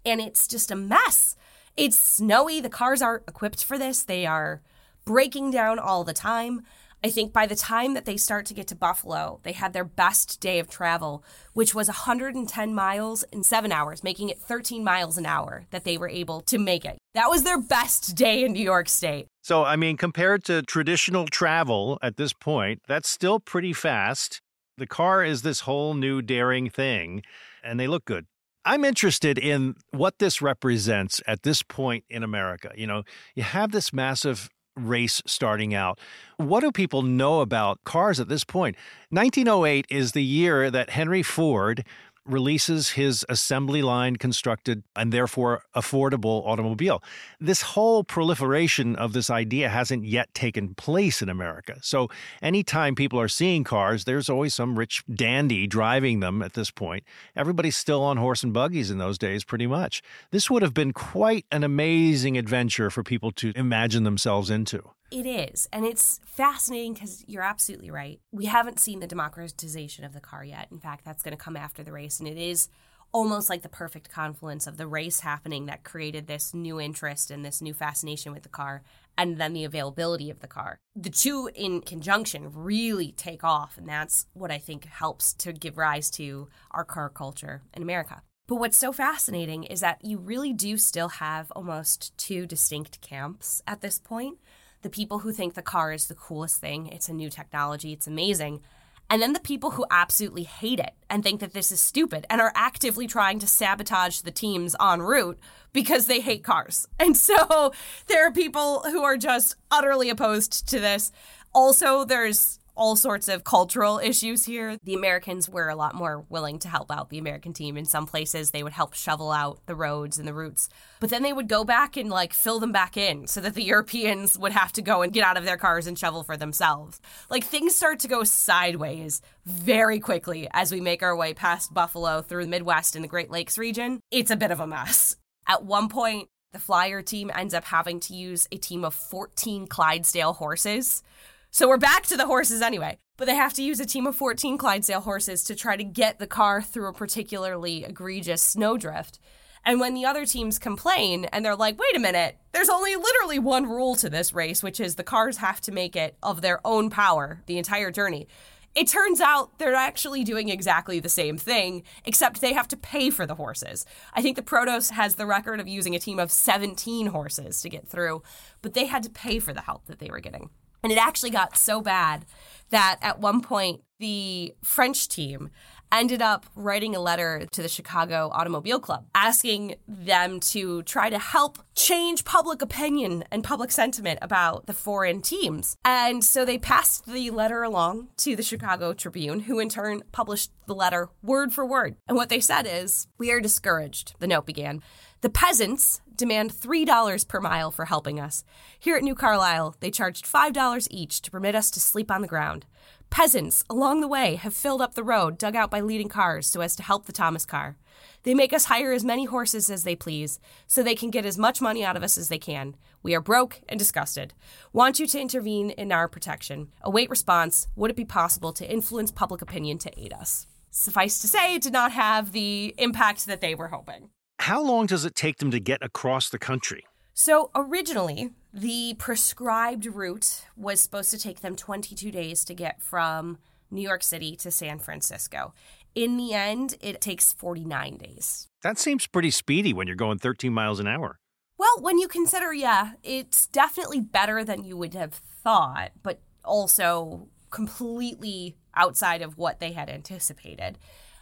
And 0.06 0.22
it's 0.22 0.48
just 0.48 0.72
a 0.72 0.76
mess. 0.76 1.36
It's 1.76 1.98
snowy. 1.98 2.62
The 2.62 2.70
cars 2.70 3.02
aren't 3.02 3.28
equipped 3.28 3.64
for 3.64 3.78
this. 3.78 4.04
They 4.04 4.26
are 4.26 4.62
breaking 5.04 5.52
down 5.52 5.80
all 5.80 6.06
the 6.06 6.14
time. 6.14 6.62
I 7.04 7.10
think 7.10 7.34
by 7.34 7.46
the 7.46 7.56
time 7.56 7.94
that 7.94 8.06
they 8.06 8.18
start 8.18 8.46
to 8.48 8.54
get 8.54 8.68
to 8.68 8.76
Buffalo, 8.76 9.40
they 9.44 9.52
had 9.52 9.74
their 9.74 9.84
best 9.84 10.40
day 10.40 10.60
of 10.60 10.70
travel, 10.70 11.24
which 11.54 11.76
was 11.76 11.88
110 11.88 12.74
miles 12.74 13.24
in 13.32 13.44
seven 13.44 13.72
hours, 13.72 14.04
making 14.04 14.30
it 14.30 14.40
13 14.40 14.84
miles 14.84 15.18
an 15.18 15.26
hour 15.26 15.66
that 15.72 15.84
they 15.84 15.98
were 15.98 16.10
able 16.10 16.42
to 16.42 16.58
make 16.58 16.84
it. 16.84 16.98
That 17.14 17.30
was 17.30 17.44
their 17.44 17.62
best 17.62 18.16
day 18.16 18.44
in 18.44 18.54
New 18.54 18.64
York 18.64 18.90
State. 18.90 19.28
So, 19.44 19.64
I 19.64 19.76
mean, 19.76 19.98
compared 19.98 20.44
to 20.46 20.64
traditional 20.64 21.28
travel 21.28 22.00
at 22.02 22.18
this 22.18 22.34
point, 22.34 22.80
that's 22.88 23.10
still 23.10 23.40
pretty 23.40 23.74
fast. 23.74 24.42
The 24.78 24.88
car 24.88 25.24
is 25.24 25.44
this 25.44 25.62
whole 25.62 25.94
new 25.94 26.22
daring 26.22 26.70
thing, 26.70 27.22
and 27.64 27.80
they 27.80 27.88
look 27.88 28.06
good. 28.06 28.26
I'm 28.66 28.84
interested 28.84 29.38
in 29.38 29.76
what 29.92 30.18
this 30.18 30.42
represents 30.42 31.22
at 31.28 31.44
this 31.44 31.62
point 31.62 32.04
in 32.10 32.24
America. 32.24 32.72
You 32.76 32.88
know, 32.88 33.04
you 33.36 33.44
have 33.44 33.72
this 33.72 33.94
massive 33.94 34.50
race 34.76 35.22
starting 35.26 35.74
out. 35.74 36.00
What 36.38 36.62
do 36.62 36.72
people 36.72 37.02
know 37.02 37.42
about 37.42 37.84
cars 37.84 38.20
at 38.20 38.28
this 38.28 38.44
point? 38.44 38.76
1908 39.10 39.86
is 39.90 40.12
the 40.12 40.24
year 40.24 40.70
that 40.70 40.92
Henry 40.92 41.24
Ford 41.24 41.86
releases 42.26 42.92
his 42.92 43.26
assembly 43.30 43.82
line 43.82 44.16
constructed 44.16 44.84
and 44.96 45.12
therefore 45.12 45.64
affordable 45.76 46.46
automobile. 46.46 47.04
This 47.40 47.62
whole 47.62 48.04
proliferation 48.04 48.96
of 48.96 49.14
this 49.14 49.30
idea 49.30 49.70
hasn't 49.70 50.06
yet 50.06 50.34
taken 50.34 50.76
place 50.76 51.22
in 51.22 51.30
America. 51.30 51.78
So 51.82 52.10
anytime 52.42 52.96
people 52.96 53.20
are 53.20 53.28
seeing 53.28 53.64
cars, 53.64 54.06
there's 54.06 54.30
always 54.30 54.54
some 54.54 54.78
rich 54.78 55.04
dandy 55.14 55.68
driving 55.68 56.20
them 56.20 56.42
at 56.42 56.54
this 56.54 56.72
point. 56.72 57.04
Everybody's 57.36 57.76
still 57.76 58.04
on 58.04 58.18
horse 58.18 58.44
and 58.44 58.54
buggies 58.54 58.90
in 58.90 58.98
those 58.98 59.18
days, 59.18 59.44
pretty 59.44 59.68
much. 59.68 60.02
This 60.32 60.50
would 60.50 60.62
have 60.62 60.74
been 60.74 60.94
quite 60.94 61.46
an 61.52 61.64
amazing 61.64 62.38
adventure 62.38 62.90
for 62.90 63.04
people 63.04 63.32
to 63.34 63.54
imagine 63.56 64.04
themselves 64.04 64.50
into. 64.50 64.84
It 65.16 65.26
is. 65.26 65.66
And 65.72 65.86
it's 65.86 66.20
fascinating 66.26 66.94
because 66.94 67.24
you're 67.26 67.42
absolutely 67.42 67.90
right. 67.90 68.20
We 68.34 68.48
haven't 68.48 68.82
seen 68.82 69.00
the 69.00 69.08
democratization 69.08 70.04
of 70.04 70.12
the 70.12 70.20
car 70.20 70.44
yet. 70.44 70.68
In 70.72 70.78
fact, 70.78 71.06
that's 71.06 71.24
going 71.24 71.32
to 71.32 71.42
come 71.42 71.56
after 71.56 71.84
the 71.84 71.94
race. 71.94 72.20
And 72.20 72.28
it 72.28 72.38
is 72.38 72.68
almost 73.14 73.50
like 73.50 73.62
the 73.62 73.70
perfect 73.70 74.10
confluence 74.10 74.68
of 74.68 74.76
the 74.76 74.88
race 74.88 75.22
happening 75.22 75.68
that 75.68 75.86
created 75.86 76.28
this 76.28 76.54
new 76.54 76.82
interest 76.82 77.32
and 77.32 77.46
this 77.46 77.62
new 77.62 77.74
fascination 77.74 78.34
with 78.34 78.44
the 78.44 78.50
car 78.50 78.84
and 79.18 79.38
then 79.38 79.54
the 79.54 79.64
availability 79.64 80.30
of 80.30 80.42
the 80.42 80.48
car. 80.48 80.80
The 80.98 81.10
two 81.10 81.50
in 81.56 81.80
conjunction 81.80 82.52
really 82.54 83.14
take 83.14 83.42
off. 83.42 83.78
And 83.78 83.88
that's 83.88 84.28
what 84.34 84.52
I 84.52 84.58
think 84.58 84.84
helps 84.84 85.32
to 85.36 85.54
give 85.54 85.78
rise 85.78 86.12
to 86.12 86.50
our 86.72 86.84
car 86.84 87.08
culture 87.08 87.62
in 87.74 87.82
America. 87.82 88.22
But 88.48 88.58
what's 88.58 88.76
so 88.76 88.92
fascinating 88.92 89.64
is 89.64 89.80
that 89.80 90.04
you 90.04 90.18
really 90.18 90.52
do 90.52 90.78
still 90.78 91.08
have 91.08 91.52
almost 91.52 92.16
two 92.18 92.46
distinct 92.46 93.00
camps 93.00 93.62
at 93.66 93.80
this 93.80 93.98
point 93.98 94.40
the 94.86 94.90
people 94.92 95.18
who 95.18 95.34
think 95.34 95.56
the 95.56 95.64
car 95.64 95.92
is 95.92 96.06
the 96.06 96.14
coolest 96.14 96.62
thing, 96.62 96.86
it's 96.86 97.10
a 97.10 97.14
new 97.14 97.28
technology, 97.28 97.92
it's 97.92 98.06
amazing, 98.06 98.62
and 99.10 99.20
then 99.20 99.34
the 99.34 99.40
people 99.40 99.72
who 99.72 99.84
absolutely 99.90 100.44
hate 100.44 100.80
it 100.80 100.94
and 101.10 101.24
think 101.24 101.40
that 101.40 101.54
this 101.54 101.72
is 101.72 101.82
stupid 101.82 102.28
and 102.30 102.40
are 102.40 102.52
actively 102.54 103.08
trying 103.08 103.40
to 103.40 103.48
sabotage 103.48 104.20
the 104.20 104.30
teams 104.30 104.76
en 104.80 105.02
route 105.02 105.40
because 105.74 106.06
they 106.06 106.20
hate 106.20 106.44
cars. 106.44 106.88
And 107.00 107.18
so 107.18 107.74
there 108.06 108.28
are 108.28 108.32
people 108.32 108.82
who 108.82 109.02
are 109.02 109.18
just 109.18 109.56
utterly 109.72 110.12
opposed 110.12 110.68
to 110.70 110.80
this. 110.80 111.12
Also, 111.52 112.06
there's 112.06 112.60
all 112.76 112.96
sorts 112.96 113.28
of 113.28 113.44
cultural 113.44 114.00
issues 114.00 114.46
here. 114.46 114.78
The 114.84 114.94
Americans 114.94 115.50
were 115.50 115.70
a 115.70 115.76
lot 115.76 115.96
more 115.96 116.26
willing 116.30 116.60
to 116.60 116.68
help 116.68 116.92
out 116.92 117.10
the 117.10 117.18
American 117.18 117.54
team. 117.54 117.78
In 117.78 117.86
some 117.86 118.06
places, 118.06 118.52
they 118.52 118.64
would 118.64 118.74
help 118.74 118.94
shovel 118.94 119.32
out 119.32 119.60
the 119.66 119.76
roads 119.76 120.18
and 120.18 120.28
the 120.28 120.34
routes, 120.34 120.70
but 121.00 121.10
then 121.10 121.24
they 121.24 121.34
would 121.34 121.48
go 121.48 121.64
back 121.64 121.98
and 121.98 122.10
like 122.10 122.34
fill 122.34 122.60
them 122.60 122.72
back 122.72 122.98
in 122.98 123.28
so 123.28 123.42
that 123.42 123.56
the 123.56 123.64
Europeans 123.64 124.38
would 124.38 124.52
have 124.52 124.72
to 124.74 124.82
go 124.82 125.02
and 125.02 125.14
get 125.14 125.26
out 125.26 125.38
of 125.38 125.46
their 125.46 125.58
cars 125.58 125.88
and 125.88 125.98
shovel 125.98 126.24
for 126.24 126.38
themselves. 126.38 127.00
Like 127.30 127.44
things 127.44 127.76
start 127.76 128.00
to 128.00 128.08
go 128.08 128.24
sideways 128.24 129.22
very 129.46 130.00
quickly 130.00 130.48
as 130.52 130.72
we 130.72 130.82
make 130.82 131.04
our 131.04 131.16
way 131.16 131.34
past 131.34 131.74
Buffalo 131.74 132.22
through 132.22 132.46
the 132.46 132.50
Midwest 132.50 132.96
and 132.96 133.04
the 133.04 133.10
Great 133.10 133.32
Lakes 133.32 133.58
region. 133.58 134.00
It's 134.12 134.32
a 134.32 134.36
bit 134.36 134.52
of 134.52 134.60
a 134.60 134.68
mess. 134.68 135.16
At 135.48 135.64
one 135.64 135.90
point, 135.90 136.28
the 136.52 136.60
flyer 136.60 137.02
team 137.02 137.30
ends 137.36 137.54
up 137.54 137.66
having 137.66 138.00
to 138.02 138.14
use 138.14 138.48
a 138.52 138.58
team 138.58 138.86
of 138.86 138.94
14 138.94 139.68
Clydesdale 139.68 140.34
horses 140.34 141.04
so 141.56 141.70
we're 141.70 141.78
back 141.78 142.06
to 142.06 142.18
the 142.18 142.26
horses 142.26 142.62
anyway. 142.62 142.98
But 143.16 143.28
they 143.28 143.36
have 143.36 143.54
to 143.54 143.64
use 143.64 143.80
a 143.80 143.86
team 143.86 144.08
of 144.08 144.18
14 144.18 144.58
Clydesdale 144.58 145.00
horses 145.00 145.42
to 145.46 145.56
try 145.56 145.78
to 145.78 145.86
get 145.86 146.20
the 146.20 146.28
car 146.28 146.62
through 146.62 146.90
a 146.90 146.94
particularly 146.94 147.86
egregious 147.86 148.42
snowdrift. 148.42 149.20
And 149.64 149.80
when 149.80 149.94
the 149.94 150.04
other 150.04 150.26
teams 150.26 150.60
complain 150.60 151.24
and 151.32 151.46
they're 151.46 151.56
like, 151.56 151.80
wait 151.80 151.96
a 151.96 152.00
minute, 152.02 152.36
there's 152.52 152.68
only 152.68 152.98
literally 152.98 153.40
one 153.40 153.68
rule 153.68 153.96
to 153.96 154.10
this 154.10 154.34
race, 154.34 154.62
which 154.62 154.82
is 154.82 154.96
the 154.96 155.04
cars 155.06 155.38
have 155.38 155.62
to 155.62 155.72
make 155.72 155.96
it 155.96 156.18
of 156.22 156.42
their 156.42 156.60
own 156.68 156.90
power 156.90 157.42
the 157.46 157.58
entire 157.58 157.90
journey. 157.90 158.28
It 158.76 158.90
turns 158.90 159.22
out 159.22 159.58
they're 159.58 159.76
actually 159.76 160.26
doing 160.26 160.50
exactly 160.50 161.00
the 161.00 161.08
same 161.08 161.38
thing, 161.38 161.84
except 162.04 162.42
they 162.42 162.52
have 162.52 162.68
to 162.68 162.76
pay 162.76 163.10
for 163.10 163.26
the 163.26 163.36
horses. 163.36 163.86
I 164.14 164.22
think 164.22 164.36
the 164.36 164.42
Protos 164.42 164.92
has 164.92 165.16
the 165.16 165.26
record 165.26 165.62
of 165.62 165.70
using 165.70 165.96
a 165.96 166.00
team 166.00 166.20
of 166.20 166.34
17 166.34 167.08
horses 167.08 167.62
to 167.62 167.70
get 167.70 167.88
through, 167.88 168.24
but 168.62 168.74
they 168.74 168.88
had 168.88 169.04
to 169.04 169.10
pay 169.10 169.40
for 169.40 169.54
the 169.54 169.62
help 169.62 169.86
that 169.86 170.00
they 170.00 170.10
were 170.10 170.20
getting. 170.20 170.50
And 170.86 170.92
it 170.92 171.00
actually 171.00 171.32
got 171.32 171.58
so 171.58 171.82
bad 171.82 172.28
that 172.70 173.00
at 173.02 173.20
one 173.20 173.42
point 173.42 173.82
the 173.98 174.54
French 174.64 175.10
team 175.10 175.50
ended 175.92 176.22
up 176.22 176.46
writing 176.56 176.96
a 176.96 177.00
letter 177.00 177.48
to 177.54 177.64
the 177.64 177.68
Chicago 177.68 178.30
Automobile 178.32 178.80
Club 178.80 179.08
asking 179.16 179.78
them 179.88 180.40
to 180.42 180.84
try 180.84 181.10
to 181.10 181.18
help 181.18 181.58
change 181.74 182.24
public 182.24 182.62
opinion 182.62 183.24
and 183.32 183.44
public 183.44 183.72
sentiment 183.72 184.20
about 184.22 184.68
the 184.68 184.74
foreign 184.74 185.24
teams. 185.24 185.76
And 185.84 186.24
so 186.24 186.46
they 186.46 186.60
passed 186.60 187.08
the 187.08 187.32
letter 187.32 187.64
along 187.64 188.10
to 188.18 188.36
the 188.36 188.44
Chicago 188.44 188.94
Tribune, 188.94 189.40
who 189.40 189.58
in 189.58 189.70
turn 189.70 190.04
published 190.12 190.52
the 190.68 190.76
letter 190.76 191.10
word 191.24 191.52
for 191.52 191.66
word. 191.66 191.96
And 192.08 192.16
what 192.16 192.30
they 192.30 192.40
said 192.40 192.68
is, 192.70 193.08
We 193.18 193.32
are 193.32 193.42
discouraged, 193.42 194.14
the 194.20 194.28
note 194.28 194.46
began. 194.46 194.84
The 195.22 195.32
peasants 195.32 196.02
demand 196.18 196.52
$3 196.52 197.28
per 197.28 197.40
mile 197.40 197.72
for 197.72 197.86
helping 197.86 198.20
us. 198.20 198.44
Here 198.80 198.96
at 198.96 199.04
New 199.04 199.16
Carlisle, 199.16 199.76
they 199.80 199.92
charged 199.92 200.26
$5 200.26 200.88
each 200.90 201.22
to 201.22 201.32
permit 201.32 201.56
us 201.56 201.72
to 201.72 201.80
sleep 201.80 202.12
on 202.12 202.22
the 202.22 202.28
ground. 202.28 202.66
Peasants 203.10 203.64
along 203.70 204.02
the 204.02 204.08
way 204.08 204.36
have 204.36 204.54
filled 204.54 204.82
up 204.82 204.96
the 204.96 205.04
road 205.04 205.38
dug 205.38 205.56
out 205.56 205.72
by 205.72 205.80
leading 205.80 206.10
cars 206.10 206.48
so 206.48 206.62
as 206.62 206.76
to 206.76 206.84
help 206.84 207.06
the 207.06 207.14
Thomas 207.14 207.46
car. 207.46 207.78
They 208.24 208.34
make 208.34 208.54
us 208.54 208.66
hire 208.66 208.92
as 208.92 209.06
many 209.06 209.26
horses 209.26 209.70
as 209.70 209.84
they 209.84 209.96
please, 209.96 210.40
so 210.68 210.82
they 210.82 210.96
can 210.96 211.12
get 211.12 211.26
as 211.26 211.38
much 211.38 211.62
money 211.62 211.86
out 211.86 211.96
of 211.96 212.04
us 212.04 212.18
as 212.18 212.28
they 212.28 212.40
can. 212.40 212.76
We 213.04 213.16
are 213.16 213.22
broke 213.22 213.62
and 213.70 213.78
disgusted. 213.78 214.34
Want 214.74 215.00
you 215.00 215.08
to 215.08 215.20
intervene 215.22 215.70
in 215.70 215.92
our 215.92 216.08
protection. 216.08 216.70
Await 216.82 217.10
response. 217.10 217.68
Would 217.76 217.92
it 217.92 217.98
be 217.98 218.06
possible 218.06 218.52
to 218.54 218.70
influence 218.70 219.12
public 219.12 219.42
opinion 219.42 219.78
to 219.80 220.00
aid 220.00 220.12
us? 220.12 220.48
Suffice 220.72 221.20
to 221.20 221.28
say, 221.28 221.56
it 221.56 221.62
did 221.62 221.72
not 221.72 221.94
have 221.94 222.32
the 222.32 222.74
impact 222.78 223.28
that 223.28 223.40
they 223.40 223.56
were 223.56 223.70
hoping. 223.70 224.10
How 224.40 224.62
long 224.62 224.86
does 224.86 225.06
it 225.06 225.16
take 225.16 225.38
them 225.38 225.52
to 225.52 225.60
get 225.60 225.82
across 225.82 226.30
the 226.30 226.40
country? 226.40 226.86
So, 227.14 227.50
originally, 227.56 228.32
the 228.54 228.96
prescribed 228.98 229.86
route 229.86 230.46
was 230.58 230.82
supposed 230.82 231.12
to 231.12 231.18
take 231.18 231.42
them 231.42 231.56
22 231.56 232.12
days 232.12 232.44
to 232.46 232.54
get 232.54 232.82
from 232.82 233.38
New 233.72 233.82
York 233.82 234.04
City 234.04 234.36
to 234.38 234.52
San 234.52 234.80
Francisco. 234.80 235.54
In 235.96 236.18
the 236.18 236.34
end, 236.34 236.76
it 236.82 237.00
takes 237.00 237.32
49 237.32 237.98
days. 237.98 238.50
That 238.64 238.78
seems 238.78 239.08
pretty 239.08 239.32
speedy 239.32 239.74
when 239.74 239.88
you're 239.88 239.96
going 239.96 240.20
13 240.20 240.54
miles 240.54 240.80
an 240.80 240.88
hour. 240.88 241.20
Well, 241.58 241.78
when 241.80 241.98
you 241.98 242.10
consider, 242.10 242.54
yeah, 242.54 242.92
it's 243.02 243.48
definitely 243.48 244.02
better 244.02 244.44
than 244.44 244.66
you 244.66 244.76
would 244.76 244.94
have 244.94 245.14
thought, 245.14 245.92
but 246.04 246.20
also 246.44 247.30
completely 247.50 248.58
outside 248.76 249.22
of 249.22 249.38
what 249.38 249.62
they 249.62 249.72
had 249.72 249.90
anticipated 249.90 250.78